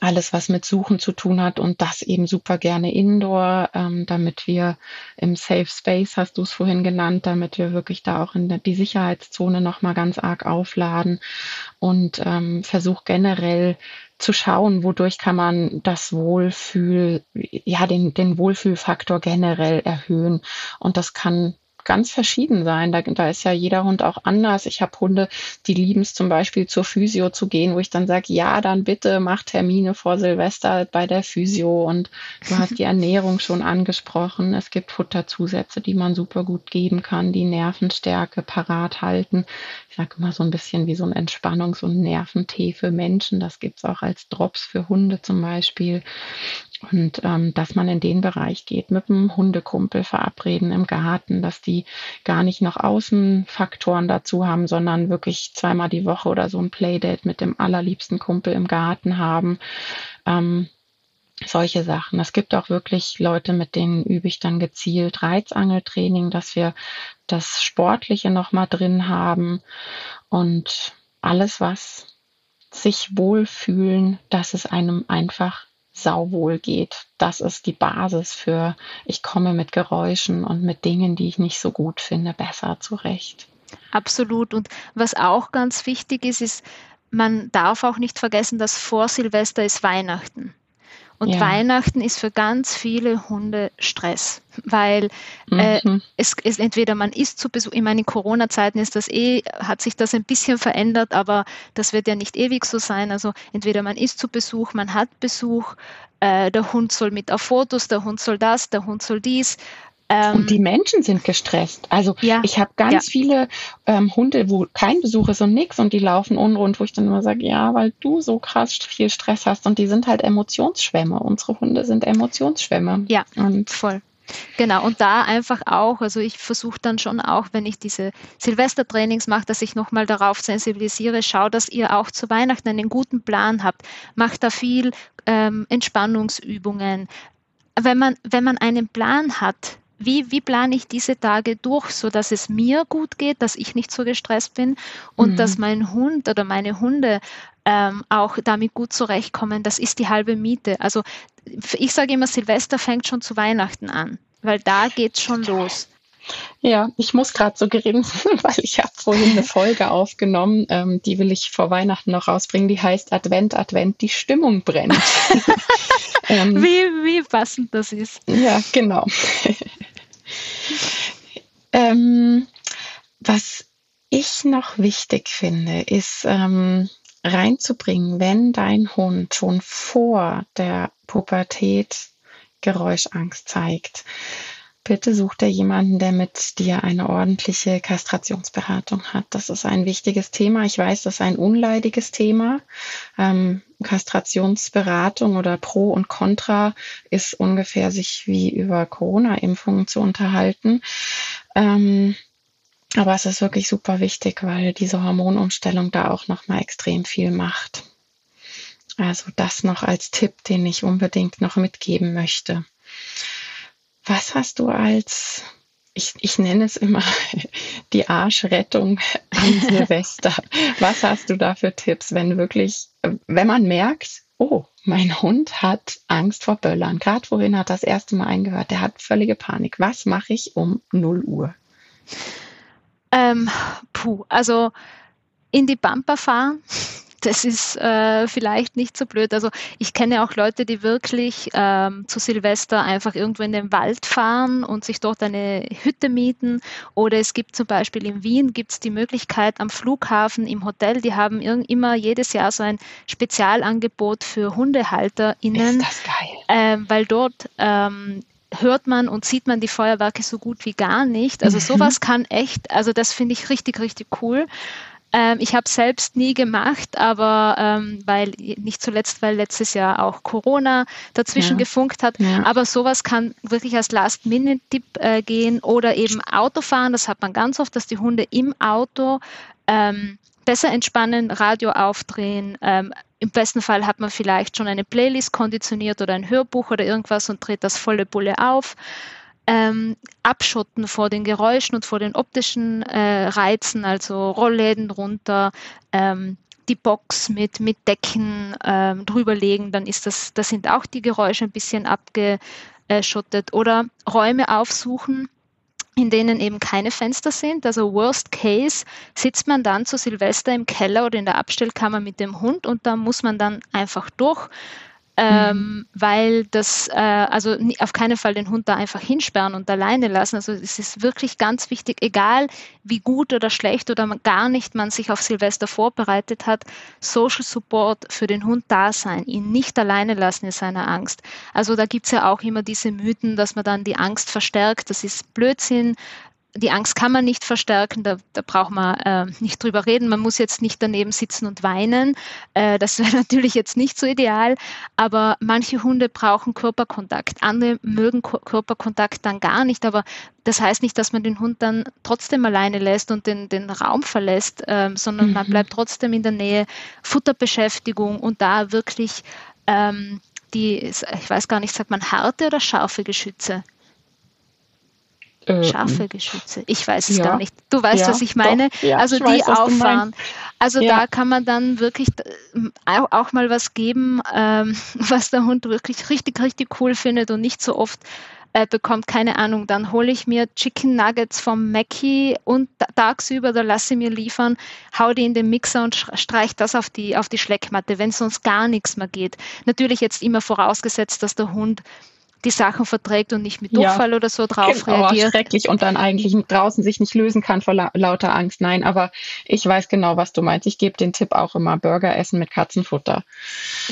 [0.00, 4.46] alles, was mit Suchen zu tun hat und das eben super gerne indoor, ähm, damit
[4.46, 4.78] wir
[5.16, 8.74] im Safe Space, hast du es vorhin genannt, damit wir wirklich da auch in die
[8.74, 11.20] Sicherheitszone nochmal ganz arg aufladen
[11.78, 13.76] und ähm, versuch generell
[14.18, 20.40] zu schauen, wodurch kann man das Wohlfühl, ja, den, den Wohlfühlfaktor generell erhöhen.
[20.80, 21.54] Und das kann
[21.86, 22.92] ganz verschieden sein.
[22.92, 24.66] Da, da ist ja jeder Hund auch anders.
[24.66, 25.28] Ich habe Hunde,
[25.66, 28.84] die lieben es zum Beispiel zur Physio zu gehen, wo ich dann sage, ja, dann
[28.84, 31.84] bitte mach Termine vor Silvester bei der Physio.
[31.84, 32.10] Und
[32.48, 34.52] du hast die Ernährung schon angesprochen.
[34.52, 39.46] Es gibt Futterzusätze, die man super gut geben kann, die Nervenstärke parat halten.
[39.88, 43.40] Ich sage immer so ein bisschen wie so ein Entspannungs- und Nerventee für Menschen.
[43.40, 46.02] Das gibt es auch als Drops für Hunde zum Beispiel.
[46.92, 51.60] Und ähm, dass man in den Bereich geht, mit einem Hundekumpel verabreden im Garten, dass
[51.60, 51.84] die
[52.24, 57.26] gar nicht noch Außenfaktoren dazu haben, sondern wirklich zweimal die Woche oder so ein Playdate
[57.26, 59.58] mit dem allerliebsten Kumpel im Garten haben.
[60.26, 60.68] Ähm,
[61.44, 62.18] solche Sachen.
[62.18, 66.74] Es gibt auch wirklich Leute, mit denen übe ich dann gezielt Reizangeltraining, dass wir
[67.26, 69.60] das Sportliche nochmal drin haben
[70.28, 72.06] und alles, was
[72.70, 75.66] sich wohlfühlen, dass es einem einfach
[75.96, 77.06] sauwohl geht.
[77.18, 81.58] Das ist die Basis für, ich komme mit Geräuschen und mit Dingen, die ich nicht
[81.58, 83.48] so gut finde, besser zurecht.
[83.90, 84.54] Absolut.
[84.54, 86.64] Und was auch ganz wichtig ist, ist,
[87.10, 90.54] man darf auch nicht vergessen, dass vor Silvester ist Weihnachten.
[91.18, 91.40] Und ja.
[91.40, 95.08] Weihnachten ist für ganz viele Hunde Stress, weil
[95.50, 96.02] äh, mhm.
[96.16, 99.80] es ist entweder man ist zu Besuch, ich meine, in Corona-Zeiten ist das eh, hat
[99.80, 101.44] sich das ein bisschen verändert, aber
[101.74, 103.10] das wird ja nicht ewig so sein.
[103.10, 105.74] Also entweder man ist zu Besuch, man hat Besuch,
[106.20, 109.56] äh, der Hund soll mit auf Fotos, der Hund soll das, der Hund soll dies.
[110.08, 111.86] Ähm, und die Menschen sind gestresst.
[111.90, 113.10] Also ja, ich habe ganz ja.
[113.10, 113.48] viele
[113.86, 117.06] ähm, Hunde, wo kein Besuch ist und nix und die laufen unrund, wo ich dann
[117.06, 121.18] immer sage, ja, weil du so krass viel Stress hast und die sind halt Emotionsschwämme.
[121.18, 123.06] Unsere Hunde sind Emotionsschwämme.
[123.08, 124.00] Ja, und voll.
[124.56, 129.26] Genau, und da einfach auch, also ich versuche dann schon auch, wenn ich diese Silvestertrainings
[129.26, 133.62] mache, dass ich nochmal darauf sensibilisiere, schau, dass ihr auch zu Weihnachten einen guten Plan
[133.62, 133.82] habt.
[134.14, 134.90] Macht da viel
[135.26, 137.08] ähm, Entspannungsübungen.
[137.80, 142.10] Wenn man, wenn man einen Plan hat, wie, wie plane ich diese Tage durch, so
[142.10, 144.76] dass es mir gut geht, dass ich nicht so gestresst bin
[145.14, 145.36] und mhm.
[145.36, 147.20] dass mein Hund oder meine Hunde
[147.64, 149.62] ähm, auch damit gut zurechtkommen.
[149.62, 150.80] Das ist die halbe Miete.
[150.80, 151.02] Also
[151.44, 155.88] ich sage immer, Silvester fängt schon zu Weihnachten an, weil da geht es schon los.
[156.60, 161.18] Ja, ich muss gerade so grinsen, weil ich habe vorhin eine Folge aufgenommen, ähm, die
[161.18, 164.94] will ich vor Weihnachten noch rausbringen, die heißt Advent, Advent, die Stimmung brennt.
[166.28, 168.20] ähm, wie, wie passend das ist.
[168.26, 169.06] Ja, genau.
[171.72, 172.46] ähm,
[173.20, 173.66] was
[174.10, 176.88] ich noch wichtig finde, ist ähm,
[177.24, 182.08] reinzubringen, wenn dein Hund schon vor der Pubertät
[182.60, 184.04] Geräuschangst zeigt.
[184.86, 189.24] Bitte such dir jemanden, der mit dir eine ordentliche Kastrationsberatung hat.
[189.30, 190.64] Das ist ein wichtiges Thema.
[190.64, 192.60] Ich weiß, das ist ein unleidiges Thema.
[193.18, 196.72] Ähm, Kastrationsberatung oder Pro und Contra
[197.10, 200.82] ist ungefähr sich wie über Corona-Impfungen zu unterhalten.
[201.56, 202.14] Ähm,
[202.94, 207.82] aber es ist wirklich super wichtig, weil diese Hormonumstellung da auch nochmal extrem viel macht.
[208.96, 212.64] Also das noch als Tipp, den ich unbedingt noch mitgeben möchte.
[214.06, 215.42] Was hast du als,
[215.94, 217.02] ich, ich nenne es immer
[217.92, 219.00] die Arschrettung
[219.30, 220.32] an Silvester.
[220.78, 222.88] Was hast du da für Tipps, wenn wirklich,
[223.26, 226.98] wenn man merkt, oh, mein Hund hat Angst vor Böllern.
[226.98, 229.80] Gerade vorhin hat das erste Mal eingehört, der hat völlige Panik.
[229.80, 231.54] Was mache ich um 0 Uhr?
[233.10, 233.50] Ähm,
[233.92, 234.70] puh, also
[235.50, 236.62] in die Bumper fahren,
[237.26, 239.34] das ist äh, vielleicht nicht so blöd.
[239.34, 244.06] Also ich kenne auch Leute, die wirklich ähm, zu Silvester einfach irgendwo in den Wald
[244.06, 246.60] fahren und sich dort eine Hütte mieten.
[246.94, 251.00] Oder es gibt zum Beispiel in Wien gibt es die Möglichkeit am Flughafen im Hotel,
[251.00, 255.80] die haben immer jedes Jahr so ein Spezialangebot für HundehalterInnen.
[255.80, 256.36] Ist das geil.
[256.48, 258.22] Ähm, weil dort ähm,
[258.60, 261.42] hört man und sieht man die Feuerwerke so gut wie gar nicht.
[261.42, 261.62] Also mhm.
[261.62, 264.46] sowas kann echt, also das finde ich richtig, richtig cool.
[265.16, 270.22] Ähm, ich habe selbst nie gemacht, aber ähm, weil nicht zuletzt, weil letztes Jahr auch
[270.22, 271.60] Corona dazwischen ja.
[271.60, 272.18] gefunkt hat.
[272.18, 272.44] Ja.
[272.44, 276.92] Aber sowas kann wirklich als Last-Minute-Tipp äh, gehen oder eben Autofahren.
[276.92, 279.20] Das hat man ganz oft, dass die Hunde im Auto
[279.66, 282.58] ähm, besser entspannen, Radio aufdrehen.
[282.60, 286.84] Ähm, Im besten Fall hat man vielleicht schon eine Playlist konditioniert oder ein Hörbuch oder
[286.84, 288.76] irgendwas und dreht das volle Bulle auf.
[289.46, 295.52] Ähm, abschotten vor den Geräuschen und vor den optischen äh, Reizen, also Rollläden runter,
[295.92, 296.36] ähm,
[296.68, 301.44] die Box mit, mit Decken ähm, drüberlegen, dann ist das, da sind auch die Geräusche
[301.44, 303.52] ein bisschen abgeschottet.
[303.52, 305.28] Oder Räume aufsuchen,
[305.94, 307.64] in denen eben keine Fenster sind.
[307.64, 308.84] Also Worst Case
[309.14, 312.84] sitzt man dann zu Silvester im Keller oder in der Abstellkammer mit dem Hund und
[312.84, 314.48] da muss man dann einfach durch
[315.16, 315.86] ähm, mhm.
[315.94, 320.36] weil das, äh, also auf keinen Fall den Hund da einfach hinsperren und alleine lassen.
[320.36, 322.48] Also es ist wirklich ganz wichtig, egal
[322.84, 326.64] wie gut oder schlecht oder gar nicht man sich auf Silvester vorbereitet hat,
[327.00, 331.22] Social Support für den Hund da sein, ihn nicht alleine lassen in seiner Angst.
[331.54, 334.90] Also da gibt's ja auch immer diese Mythen, dass man dann die Angst verstärkt.
[334.90, 335.96] Das ist Blödsinn
[336.56, 340.08] die Angst kann man nicht verstärken, da, da braucht man äh, nicht drüber reden.
[340.08, 342.16] Man muss jetzt nicht daneben sitzen und weinen.
[342.54, 344.56] Äh, das wäre natürlich jetzt nicht so ideal,
[344.96, 347.42] aber manche Hunde brauchen Körperkontakt.
[347.42, 350.04] Andere mögen Ko Körperkontakt dann gar nicht, aber
[350.44, 354.02] das heißt nicht, dass man den Hund dann trotzdem alleine lässt und den, den Raum
[354.02, 355.32] verlässt, äh, sondern mhm.
[355.32, 356.66] man bleibt trotzdem in der Nähe.
[357.02, 359.22] Futterbeschäftigung und da wirklich
[359.66, 360.20] ähm,
[360.54, 363.64] die, ich weiß gar nicht, sagt man harte oder scharfe Geschütze?
[365.46, 366.64] Äh, Scharfe Geschütze.
[366.66, 367.54] Ich weiß es ja, gar nicht.
[367.70, 368.68] Du weißt, ja, was ich meine?
[368.82, 370.12] Ja, also ich die weiß, auffahren.
[370.58, 372.08] Also da kann man dann wirklich
[372.84, 377.40] äh, auch mal was geben, ähm, was der Hund wirklich richtig, richtig cool findet und
[377.40, 378.00] nicht so oft
[378.54, 379.06] äh, bekommt.
[379.06, 379.68] Keine Ahnung.
[379.68, 384.56] Dann hole ich mir Chicken Nuggets vom Mackie und tagsüber, da lasse ich mir liefern,
[384.98, 388.42] hau die in den Mixer und streich das auf die, auf die Schleckmatte, wenn sonst
[388.42, 389.36] gar nichts mehr geht.
[389.64, 391.82] Natürlich jetzt immer vorausgesetzt, dass der Hund
[392.46, 394.16] die Sachen verträgt und nicht mit Durchfall ja.
[394.16, 395.32] oder so drauf genau, reagiert.
[395.32, 398.60] schrecklich und dann eigentlich draußen sich nicht lösen kann vor la lauter Angst.
[398.60, 399.10] Nein, aber
[399.44, 400.66] ich weiß genau, was du meinst.
[400.66, 403.24] Ich gebe den Tipp auch immer, Burger essen mit Katzenfutter.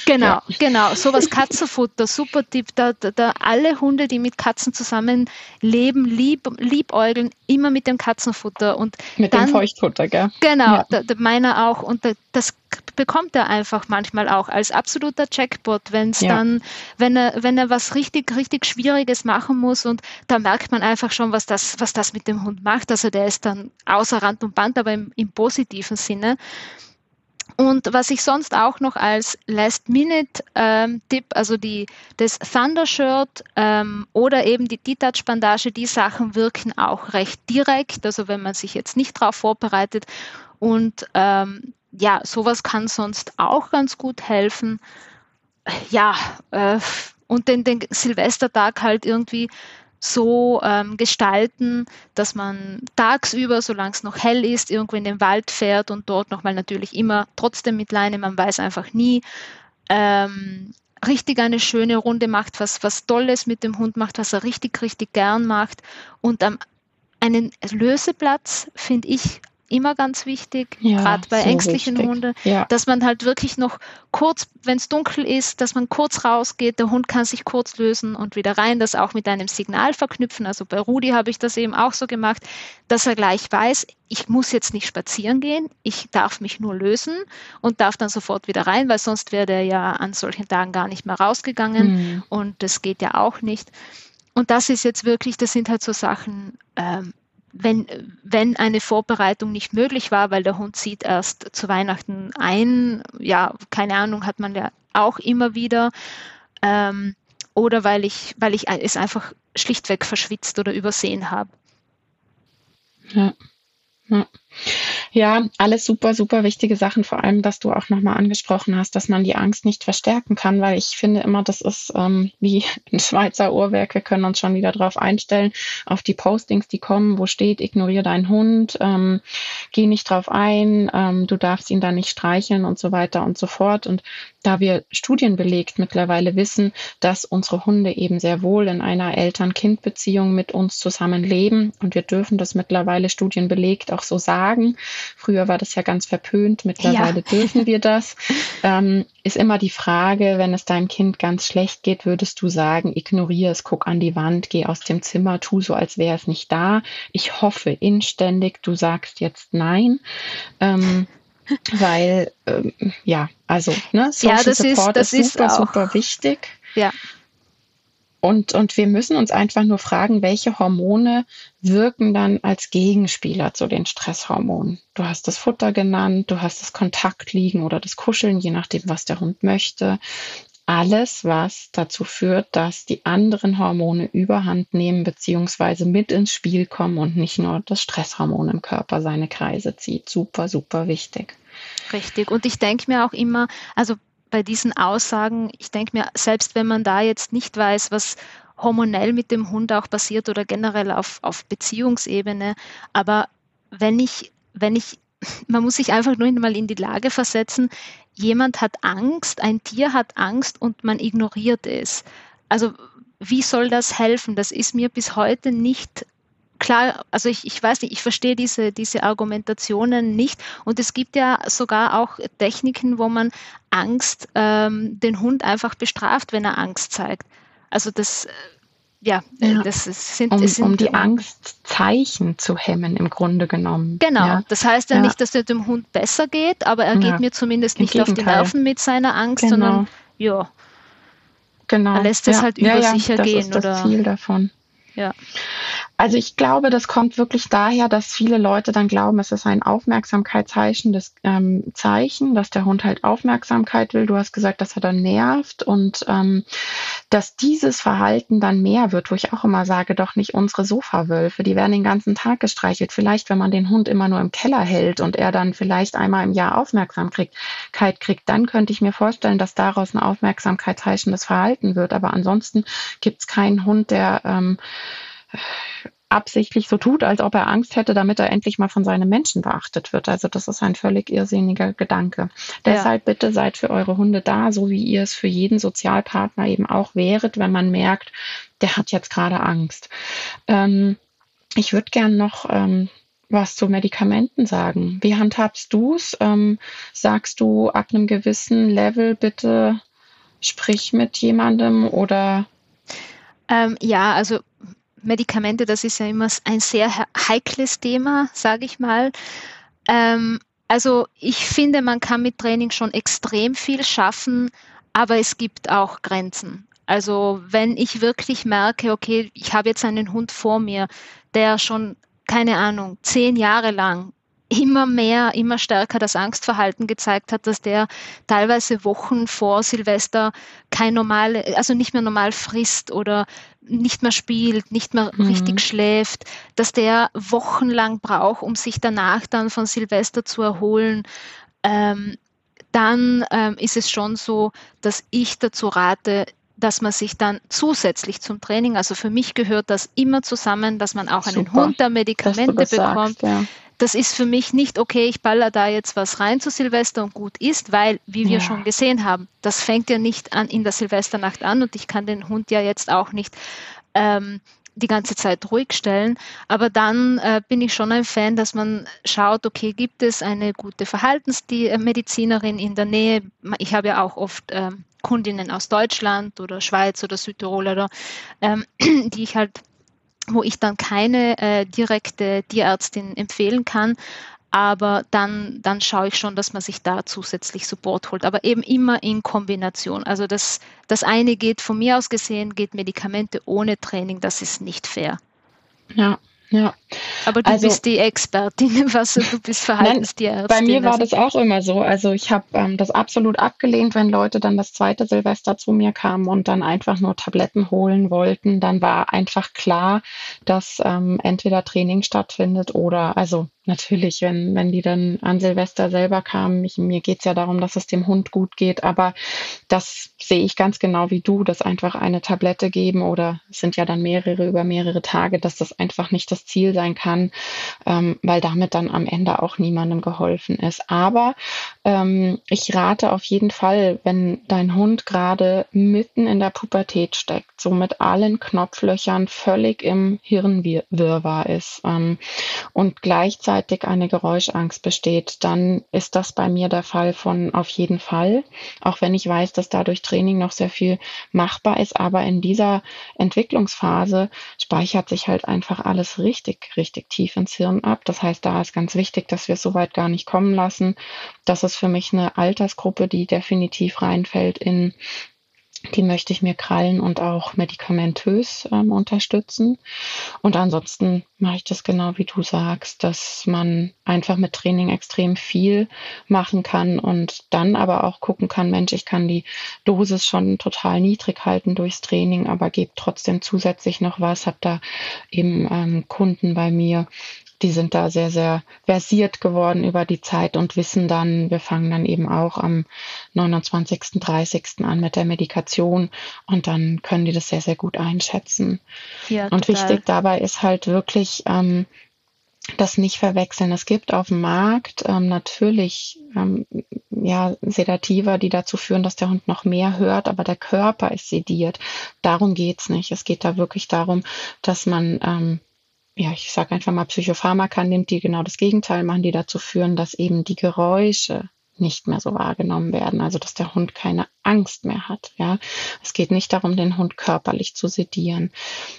[0.07, 0.57] Genau, ja.
[0.59, 0.95] genau.
[0.95, 2.69] Sowas Katzenfutter, super Tipp.
[2.77, 5.29] Da, da, da, alle Hunde, die mit Katzen zusammen
[5.61, 8.79] leben, lieb, liebäugeln, immer mit dem Katzenfutter.
[8.79, 10.31] Und mit dann, dem Feuchtfutter, gell?
[10.41, 10.87] Genau, ja.
[10.89, 11.83] da, da meiner auch.
[11.83, 12.55] Und das
[12.97, 16.37] bekommt er einfach manchmal auch als absoluter Jackpot, wenn es ja.
[16.37, 16.63] dann,
[16.99, 21.13] wenn er, wenn er was richtig, richtig Schwieriges machen muss und da merkt man einfach
[21.13, 22.91] schon, was das, was das mit dem Hund macht.
[22.91, 26.37] Also der ist dann außer Rand und Band, aber im, im positiven Sinne.
[27.57, 31.01] Und was ich sonst auch noch als Last-Minute-Tipp, ähm,
[31.31, 38.05] also die, das Thunder-Shirt ähm, oder eben die Detach-Bandage, die Sachen wirken auch recht direkt,
[38.07, 40.07] also wenn man sich jetzt nicht darauf vorbereitet.
[40.59, 44.81] Und ähm, ja, sowas kann sonst auch ganz gut helfen.
[45.91, 46.15] Ja,
[46.51, 46.79] äh,
[47.27, 49.49] und den, den Silvestertag halt irgendwie
[50.01, 55.51] so ähm, gestalten, dass man tagsüber, solange es noch hell ist, irgendwo in den Wald
[55.51, 59.23] fährt und dort nochmal natürlich immer trotzdem mit Leine, man weiß einfach nie,
[59.89, 60.75] ähm,
[61.07, 64.81] richtig eine schöne Runde macht, was, was Tolles mit dem Hund macht, was er richtig,
[64.83, 65.83] richtig gern macht.
[66.21, 66.59] Und ähm,
[67.21, 72.67] einen Löseplatz finde ich immer ganz wichtig, ja, gerade bei so ängstlichen Hunden, ja.
[72.67, 73.79] dass man halt wirklich noch
[74.11, 78.15] kurz, wenn es dunkel ist, dass man kurz rausgeht, der Hund kann sich kurz lösen
[78.15, 80.47] und wieder rein, das auch mit einem Signal verknüpfen.
[80.47, 82.43] Also bei Rudi habe ich das eben auch so gemacht,
[82.89, 87.15] dass er gleich weiß, ich muss jetzt nicht spazieren gehen, ich darf mich nur lösen
[87.61, 90.89] und darf dann sofort wieder rein, weil sonst wäre der ja an solchen Tagen gar
[90.89, 92.23] nicht mehr rausgegangen mhm.
[92.29, 93.71] und das geht ja auch nicht.
[94.35, 97.15] Und das ist jetzt wirklich, das sind halt so Sachen, ähm,
[97.57, 97.87] wenn,
[98.25, 103.55] wenn eine Vorbereitung nicht möglich war, weil der Hund zieht erst zu Weihnachten ein, ja,
[103.71, 105.91] keine Ahnung, hat man ja auch immer wieder,
[106.63, 107.15] ähm,
[107.55, 111.51] oder weil ich, weil ich es einfach schlichtweg verschwitzt oder übersehen habe.
[113.11, 113.33] Ja.
[114.09, 114.27] ja.
[115.13, 117.05] Ja, alles super, super wichtige Sachen.
[117.05, 120.61] Vor allem, dass du auch nochmal angesprochen hast, dass man die Angst nicht verstärken kann,
[120.61, 123.95] weil ich finde immer, das ist ähm, wie ein Schweizer Uhrwerk.
[123.95, 125.53] Wir können uns schon wieder darauf einstellen,
[125.87, 129.21] auf die Postings, die kommen, wo steht, ignoriere deinen Hund, ähm,
[129.73, 133.39] geh nicht drauf ein, ähm, du darfst ihn da nicht streicheln und so weiter und
[133.39, 133.87] so fort.
[133.87, 134.03] Und
[134.43, 140.53] da wir studienbelegt mittlerweile wissen, dass unsere Hunde eben sehr wohl in einer Eltern-Kind-Beziehung mit
[140.53, 144.44] uns zusammenleben und wir dürfen das mittlerweile studienbelegt auch so sagen,
[145.17, 147.31] Früher war das ja ganz verpönt, mittlerweile ja.
[147.31, 148.17] dürfen wir das.
[148.63, 152.93] Ähm, ist immer die Frage, wenn es deinem Kind ganz schlecht geht, würdest du sagen,
[152.95, 156.27] ignoriere es, guck an die Wand, geh aus dem Zimmer, tu so, als wäre es
[156.27, 156.83] nicht da.
[157.13, 160.01] Ich hoffe inständig, du sagst jetzt nein.
[160.61, 161.07] Ähm,
[161.73, 162.73] weil ähm,
[163.05, 166.49] ja, also ne, Social ja, das Support ist, ist super, super wichtig.
[166.75, 166.93] Ja.
[168.25, 171.27] Und, und wir müssen uns einfach nur fragen, welche Hormone
[171.61, 174.81] wirken dann als Gegenspieler zu den Stresshormonen.
[174.95, 179.05] Du hast das Futter genannt, du hast das Kontaktliegen oder das Kuscheln, je nachdem, was
[179.05, 179.99] der Hund möchte.
[180.65, 186.97] Alles, was dazu führt, dass die anderen Hormone überhand nehmen beziehungsweise mit ins Spiel kommen
[186.97, 190.09] und nicht nur das Stresshormon im Körper seine Kreise zieht.
[190.09, 191.37] Super, super wichtig.
[191.93, 192.31] Richtig.
[192.31, 193.97] Und ich denke mir auch immer, also
[194.31, 198.17] bei diesen Aussagen, ich denke mir, selbst wenn man da jetzt nicht weiß, was
[198.57, 202.55] hormonell mit dem Hund auch passiert oder generell auf, auf Beziehungsebene,
[202.93, 203.29] aber
[203.71, 204.99] wenn ich, wenn ich,
[205.47, 207.71] man muss sich einfach nur mal in die Lage versetzen,
[208.15, 212.05] jemand hat Angst, ein Tier hat Angst und man ignoriert es.
[212.49, 212.73] Also
[213.19, 214.37] wie soll das helfen?
[214.37, 216.07] Das ist mir bis heute nicht
[216.65, 220.43] klar, also ich, ich weiß nicht, ich verstehe diese, diese Argumentationen nicht.
[220.65, 223.31] Und es gibt ja sogar auch Techniken, wo man
[223.71, 227.27] Angst, ähm, den Hund einfach bestraft, wenn er Angst zeigt.
[227.69, 228.31] Also das, äh,
[229.03, 229.85] ja, ja, das
[230.17, 233.99] sind, um, sind, um die Angstzeichen zu hemmen im Grunde genommen.
[233.99, 234.43] Genau, ja.
[234.49, 237.31] das heißt ja, ja, nicht, dass es dem Hund besser geht, aber er geht mir
[237.31, 239.51] zumindest nicht auf die Nerven mit seiner Angst, genau.
[239.51, 240.49] sondern ja,
[241.67, 241.97] genau.
[241.97, 243.51] er lässt es halt über sich ergehen.
[243.51, 244.51] Das ist das Ziel davon.
[244.95, 245.13] Ja.
[245.97, 249.63] Also ich glaube, das kommt wirklich daher, dass viele Leute dann glauben, es ist ein
[249.63, 254.07] Aufmerksamkeitszeichen, das ähm, Zeichen, dass der Hund halt Aufmerksamkeit will.
[254.07, 256.45] Du hast gesagt, dass er dann nervt und ähm,
[257.11, 261.45] dass dieses Verhalten dann mehr wird, wo ich auch immer sage, doch nicht unsere Sofawölfe,
[261.45, 262.91] die werden den ganzen Tag gestreichelt.
[262.91, 266.25] Vielleicht, wenn man den Hund immer nur im Keller hält und er dann vielleicht einmal
[266.25, 267.31] im Jahr Aufmerksamkeit
[268.01, 271.93] kriegt, dann könnte ich mir vorstellen, dass daraus ein Aufmerksamkeitszeichen das Verhalten wird.
[271.93, 272.65] Aber ansonsten
[273.01, 274.59] gibt es keinen Hund, der ähm,
[276.09, 279.43] absichtlich so tut, als ob er Angst hätte, damit er endlich mal von seinen Menschen
[279.43, 280.09] beachtet wird.
[280.09, 282.23] Also das ist ein völlig irrsinniger Gedanke.
[282.23, 282.29] Ja.
[282.65, 286.67] Deshalb bitte seid für eure Hunde da, so wie ihr es für jeden Sozialpartner eben
[286.67, 288.13] auch wäret, wenn man merkt,
[288.61, 289.89] der hat jetzt gerade Angst.
[290.47, 290.97] Ähm,
[291.57, 292.89] ich würde gern noch ähm,
[293.29, 294.99] was zu Medikamenten sagen.
[295.03, 296.17] Wie handhabst du es?
[296.21, 296.59] Ähm,
[296.93, 299.81] sagst du ab einem gewissen Level bitte
[300.41, 302.47] sprich mit jemandem oder?
[303.49, 304.41] Ähm, ja, also
[305.05, 309.13] Medikamente, das ist ja immer ein sehr heikles Thema, sage ich mal.
[309.89, 314.51] Ähm, also ich finde, man kann mit Training schon extrem viel schaffen,
[314.93, 316.67] aber es gibt auch Grenzen.
[316.87, 320.89] Also wenn ich wirklich merke, okay, ich habe jetzt einen Hund vor mir,
[321.35, 321.97] der schon,
[322.27, 324.13] keine Ahnung, zehn Jahre lang
[324.61, 327.89] immer mehr, immer stärker das Angstverhalten gezeigt hat, dass der
[328.27, 330.33] teilweise Wochen vor Silvester
[330.71, 333.27] kein normale, also nicht mehr normal frisst oder
[333.61, 335.27] nicht mehr spielt, nicht mehr mhm.
[335.27, 336.25] richtig schläft,
[336.57, 341.03] dass der wochenlang braucht, um sich danach dann von Silvester zu erholen.
[341.63, 342.17] Ähm,
[342.73, 346.27] dann ähm, ist es schon so, dass ich dazu rate,
[346.57, 350.95] dass man sich dann zusätzlich zum Training, also für mich gehört das immer zusammen, dass
[350.95, 353.21] man auch einen Hund der Medikamente bekommt.
[353.21, 353.45] Sagst, ja.
[353.79, 357.15] Das ist für mich nicht okay, ich baller da jetzt was rein zu Silvester und
[357.15, 358.41] gut ist, weil, wie wir ja.
[358.41, 362.07] schon gesehen haben, das fängt ja nicht an in der Silvesternacht an und ich kann
[362.07, 363.37] den Hund ja jetzt auch nicht
[363.95, 364.41] ähm,
[364.77, 366.19] die ganze Zeit ruhig stellen.
[366.49, 370.53] Aber dann äh, bin ich schon ein Fan, dass man schaut, okay, gibt es eine
[370.53, 373.23] gute Verhaltensmedizinerin in der Nähe?
[373.59, 377.89] Ich habe ja auch oft ähm, Kundinnen aus Deutschland oder Schweiz oder Südtirol oder
[378.41, 379.61] ähm, die ich halt
[380.29, 383.97] wo ich dann keine äh, direkte Tierärztin empfehlen kann.
[384.51, 388.25] Aber dann, dann schaue ich schon, dass man sich da zusätzlich Support holt.
[388.25, 390.05] Aber eben immer in Kombination.
[390.05, 394.61] Also das, das eine geht von mir aus gesehen, geht Medikamente ohne Training, das ist
[394.61, 395.19] nicht fair.
[395.95, 396.19] Ja,
[396.55, 396.75] ja.
[397.27, 400.47] Aber du also, bist die Expertin, was du bist Verhaltenstierärztin.
[400.49, 401.81] Bei mir war also das auch immer so.
[401.81, 405.93] Also ich habe ähm, das absolut abgelehnt, wenn Leute dann das zweite Silvester zu mir
[405.93, 408.61] kamen und dann einfach nur Tabletten holen wollten.
[408.61, 410.03] Dann war einfach klar,
[410.45, 416.23] dass ähm, entweder Training stattfindet oder also natürlich, wenn, wenn die dann an Silvester selber
[416.23, 419.15] kamen, ich, mir geht's ja darum, dass es dem Hund gut geht, aber
[419.69, 423.77] das sehe ich ganz genau wie du, dass einfach eine Tablette geben oder es sind
[423.77, 427.31] ja dann mehrere über mehrere Tage, dass das einfach nicht das Ziel sein kann,
[427.87, 430.91] ähm, weil damit dann am Ende auch niemandem geholfen ist.
[430.91, 431.35] Aber
[431.85, 437.61] ähm, ich rate auf jeden Fall, wenn dein Hund gerade mitten in der Pubertät steckt,
[437.61, 442.19] so mit allen Knopflöchern völlig im Hirnwirrwarr ist ähm,
[442.73, 447.69] und gleichzeitig gleichzeitig eine Geräuschangst besteht, dann ist das bei mir der Fall von auf
[447.69, 448.43] jeden Fall,
[448.81, 450.99] auch wenn ich weiß, dass dadurch Training noch sehr viel
[451.31, 451.99] machbar ist.
[451.99, 452.83] Aber in dieser
[453.17, 454.29] Entwicklungsphase
[454.61, 458.05] speichert sich halt einfach alles richtig, richtig tief ins Hirn ab.
[458.05, 460.97] Das heißt, da ist ganz wichtig, dass wir es soweit gar nicht kommen lassen.
[461.45, 464.95] Das ist für mich eine Altersgruppe, die definitiv reinfällt in
[465.93, 469.79] die möchte ich mir krallen und auch medikamentös ähm, unterstützen.
[470.43, 475.37] Und ansonsten mache ich das genau wie du sagst, dass man einfach mit Training extrem
[475.37, 475.89] viel
[476.27, 479.45] machen kann und dann aber auch gucken kann, Mensch, ich kann die
[479.85, 484.47] Dosis schon total niedrig halten durchs Training, aber gebe trotzdem zusätzlich noch was.
[484.47, 484.81] Habe da
[485.31, 487.07] eben ähm, Kunden bei mir,
[487.65, 491.91] die sind da sehr, sehr versiert geworden über die Zeit und wissen dann, wir fangen
[491.91, 492.85] dann eben auch am
[493.33, 494.85] 29., 30.
[494.85, 496.11] an mit der Medikation
[496.47, 498.81] und dann können die das sehr, sehr gut einschätzen.
[499.31, 501.87] Ja, und wichtig dabei ist halt wirklich, ähm,
[502.77, 503.73] das nicht verwechseln.
[503.73, 506.67] Es gibt auf dem Markt ähm, natürlich ähm,
[507.11, 511.29] ja, Sedativa, die dazu führen, dass der Hund noch mehr hört, aber der Körper ist
[511.31, 511.79] sediert.
[512.23, 513.11] Darum geht's nicht.
[513.11, 514.23] Es geht da wirklich darum,
[514.63, 515.61] dass man ähm,
[516.17, 519.97] ja, ich sage einfach mal, Psychopharmaka nimmt, die genau das Gegenteil machen, die dazu führen,
[519.97, 524.85] dass eben die Geräusche nicht mehr so wahrgenommen werden, also dass der Hund keine Angst
[524.85, 525.33] mehr hat.
[525.37, 525.59] Ja,
[526.03, 528.53] es geht nicht darum, den Hund körperlich zu sedieren.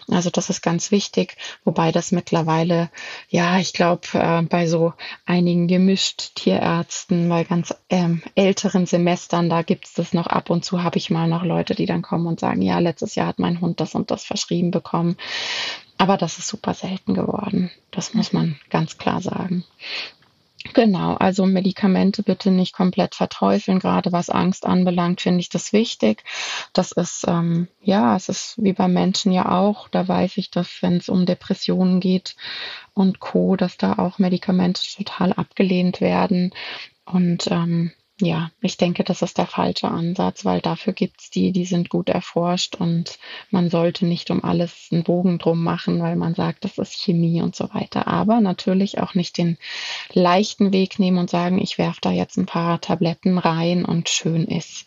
[0.09, 2.89] Also das ist ganz wichtig, wobei das mittlerweile,
[3.29, 4.93] ja, ich glaube, äh, bei so
[5.25, 10.83] einigen gemischt Tierärzten, bei ganz ähm, älteren Semestern, da gibt's das noch ab und zu,
[10.83, 13.61] habe ich mal noch Leute, die dann kommen und sagen, ja, letztes Jahr hat mein
[13.61, 15.15] Hund das und das verschrieben bekommen.
[15.97, 17.71] Aber das ist super selten geworden.
[17.91, 19.63] Das muss man ganz klar sagen.
[20.73, 23.79] Genau, also Medikamente bitte nicht komplett verteufeln.
[23.79, 26.23] Gerade was Angst anbelangt, finde ich das wichtig.
[26.73, 29.87] Das ist, ähm, ja, es ist wie bei Menschen ja auch.
[29.89, 32.35] Da weiß ich, dass wenn es um Depressionen geht
[32.93, 36.51] und Co., dass da auch Medikamente total abgelehnt werden.
[37.05, 37.91] Und ähm,
[38.21, 42.07] ja, ich denke, das ist der falsche Ansatz, weil dafür gibt's die, die sind gut
[42.07, 43.19] erforscht und
[43.51, 47.41] man sollte nicht um alles einen Bogen drum machen, weil man sagt, das ist Chemie
[47.41, 48.07] und so weiter.
[48.07, 49.57] Aber natürlich auch nicht den
[50.13, 54.45] leichten Weg nehmen und sagen, ich werfe da jetzt ein paar Tabletten rein und schön
[54.45, 54.85] ist.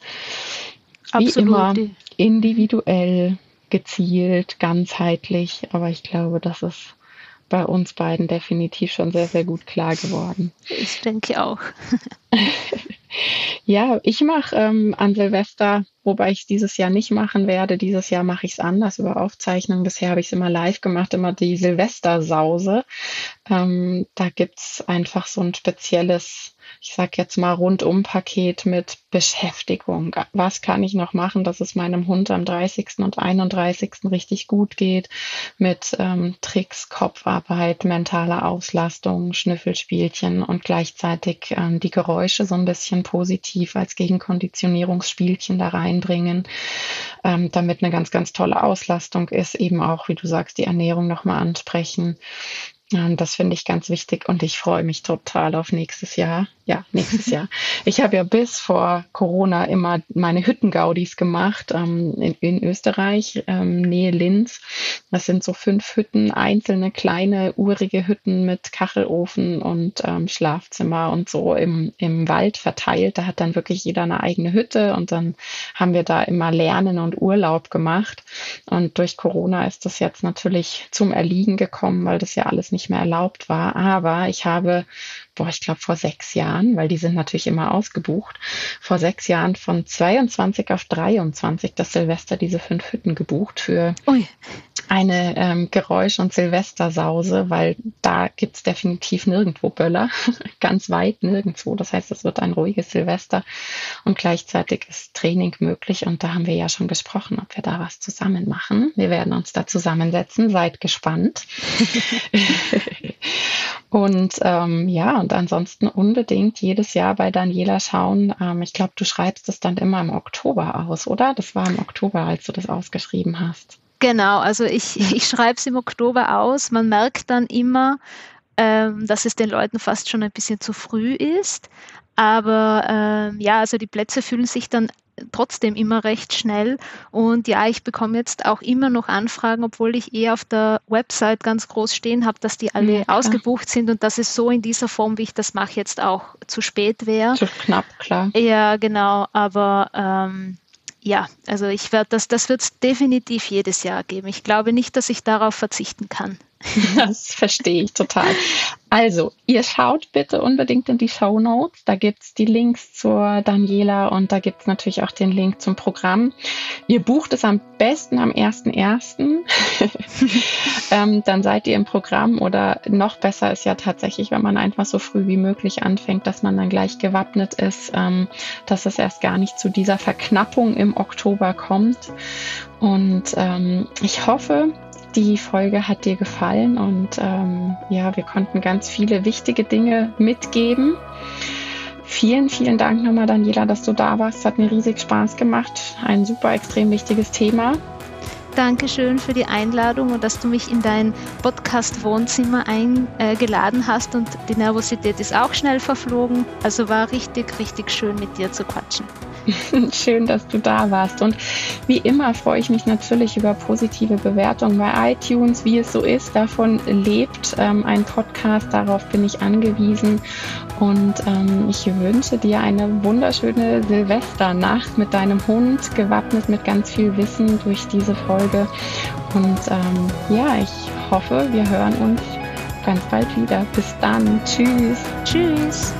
[1.12, 1.36] Wie Absolut.
[1.36, 1.74] immer
[2.16, 3.36] individuell,
[3.68, 6.94] gezielt, ganzheitlich, aber ich glaube, das ist
[7.50, 10.52] bei uns beiden definitiv schon sehr, sehr gut klar geworden.
[10.68, 11.58] Ich denke auch.
[13.64, 17.78] Ja, ich mache ähm, an Silvester, wobei ich dieses Jahr nicht machen werde.
[17.78, 19.82] Dieses Jahr mache ich es anders über Aufzeichnung.
[19.82, 22.84] Bisher habe ich es immer live gemacht, immer die Silvestersause.
[23.48, 30.14] Ähm, da gibt's einfach so ein spezielles ich sage jetzt mal, Rundum-Paket mit Beschäftigung.
[30.32, 32.98] Was kann ich noch machen, dass es meinem Hund am 30.
[32.98, 34.10] und 31.
[34.10, 35.08] richtig gut geht?
[35.56, 43.02] Mit ähm, Tricks, Kopfarbeit, mentaler Auslastung, Schnüffelspielchen und gleichzeitig ähm, die Geräusche so ein bisschen
[43.02, 45.68] positiv als Gegenkonditionierungsspielchen da
[45.98, 46.44] reinbringen,
[47.24, 49.54] ähm, damit eine ganz, ganz tolle Auslastung ist.
[49.54, 52.16] Eben auch, wie du sagst, die Ernährung nochmal ansprechen.
[52.92, 56.84] Und das finde ich ganz wichtig und ich freue mich total auf nächstes Jahr ja,
[56.92, 57.48] nächstes Jahr.
[57.86, 63.80] Ich habe ja bis vor Corona immer meine Hüttengaudis gemacht ähm, in, in, Österreich, ähm,
[63.80, 64.60] Nähe Linz.
[65.10, 71.30] Das sind so fünf Hütten, einzelne kleine, urige Hütten mit Kachelofen und ähm, Schlafzimmer und
[71.30, 73.16] so im, im Wald verteilt.
[73.16, 75.36] Da hat dann wirklich jeder eine eigene Hütte und dann
[75.74, 78.24] haben wir da immer Lernen und Urlaub gemacht.
[78.66, 82.90] Und durch Corona ist das jetzt natürlich zum Erliegen gekommen, weil das ja alles nicht
[82.90, 83.74] mehr erlaubt war.
[83.74, 84.84] Aber ich habe
[85.38, 88.38] boah, ich glaube vor sechs Jahren, weil die sind natürlich immer ausgebucht,
[88.80, 94.26] vor sechs Jahren von 22 auf 23 das Silvester diese fünf Hütten gebucht für Ui.
[94.88, 100.10] eine ähm, Geräusch- und Silvestersause, weil da gibt's definitiv nirgendwo Böller,
[100.60, 101.76] ganz weit nirgendwo.
[101.76, 103.44] Das heißt, es wird ein ruhiges Silvester
[104.04, 107.78] und gleichzeitig ist Training möglich und da haben wir ja schon gesprochen, ob wir da
[107.78, 108.92] was zusammen machen.
[108.96, 111.46] Wir werden uns da zusammensetzen, seid gespannt.
[113.90, 118.34] und ähm, ja, und ansonsten unbedingt jedes Jahr bei Daniela schauen.
[118.40, 121.32] Ähm, ich glaube, du schreibst es dann immer im Oktober aus, oder?
[121.34, 123.78] Das war im Oktober, als du das ausgeschrieben hast.
[124.00, 126.70] Genau, also ich, ich schreibe es im Oktober aus.
[126.70, 127.98] Man merkt dann immer,
[128.58, 131.70] ähm, dass es den Leuten fast schon ein bisschen zu früh ist.
[132.18, 134.90] Aber ähm, ja, also die Plätze fühlen sich dann
[135.30, 136.76] trotzdem immer recht schnell.
[137.12, 141.44] Und ja, ich bekomme jetzt auch immer noch Anfragen, obwohl ich eh auf der Website
[141.44, 144.62] ganz groß stehen habe, dass die alle ja, ausgebucht sind und dass es so in
[144.62, 147.34] dieser Form, wie ich das mache, jetzt auch zu spät wäre.
[147.36, 148.32] Zu knapp, klar.
[148.34, 149.28] Ja, genau.
[149.32, 150.58] Aber ähm,
[151.00, 154.26] ja, also ich werde das, das wird es definitiv jedes Jahr geben.
[154.26, 156.36] Ich glaube nicht, dass ich darauf verzichten kann.
[156.96, 158.34] Das verstehe ich total.
[158.90, 161.84] Also, ihr schaut bitte unbedingt in die Show Notes.
[161.84, 166.32] Da gibt's die Links zur Daniela und da gibt's natürlich auch den Link zum Programm.
[166.86, 169.44] Ihr bucht es am besten am 1.1.
[170.90, 174.86] ähm, dann seid ihr im Programm oder noch besser ist ja tatsächlich, wenn man einfach
[174.86, 178.26] so früh wie möglich anfängt, dass man dann gleich gewappnet ist, ähm,
[178.64, 181.98] dass es erst gar nicht zu dieser Verknappung im Oktober kommt.
[182.80, 184.72] Und ähm, ich hoffe,
[185.14, 190.96] die Folge hat dir gefallen und ähm, ja, wir konnten ganz viele wichtige Dinge mitgeben.
[192.04, 194.44] Vielen, vielen Dank nochmal, Daniela, dass du da warst.
[194.44, 195.96] Hat mir riesig Spaß gemacht.
[196.04, 197.72] Ein super extrem wichtiges Thema.
[198.56, 204.56] Dankeschön für die Einladung und dass du mich in dein Podcast-Wohnzimmer eingeladen hast und die
[204.56, 206.44] Nervosität ist auch schnell verflogen.
[206.64, 209.06] Also war richtig, richtig schön mit dir zu quatschen.
[209.92, 211.22] Schön, dass du da warst.
[211.22, 211.36] Und
[211.86, 216.34] wie immer freue ich mich natürlich über positive Bewertungen bei iTunes, wie es so ist.
[216.34, 220.20] Davon lebt ähm, ein Podcast, darauf bin ich angewiesen.
[220.80, 227.16] Und ähm, ich wünsche dir eine wunderschöne Silvesternacht mit deinem Hund, gewappnet mit ganz viel
[227.16, 228.66] Wissen durch diese Folge.
[229.34, 232.20] Und ähm, ja, ich hoffe, wir hören uns
[232.84, 233.66] ganz bald wieder.
[233.74, 234.40] Bis dann.
[234.44, 234.98] Tschüss.
[235.24, 235.92] Tschüss.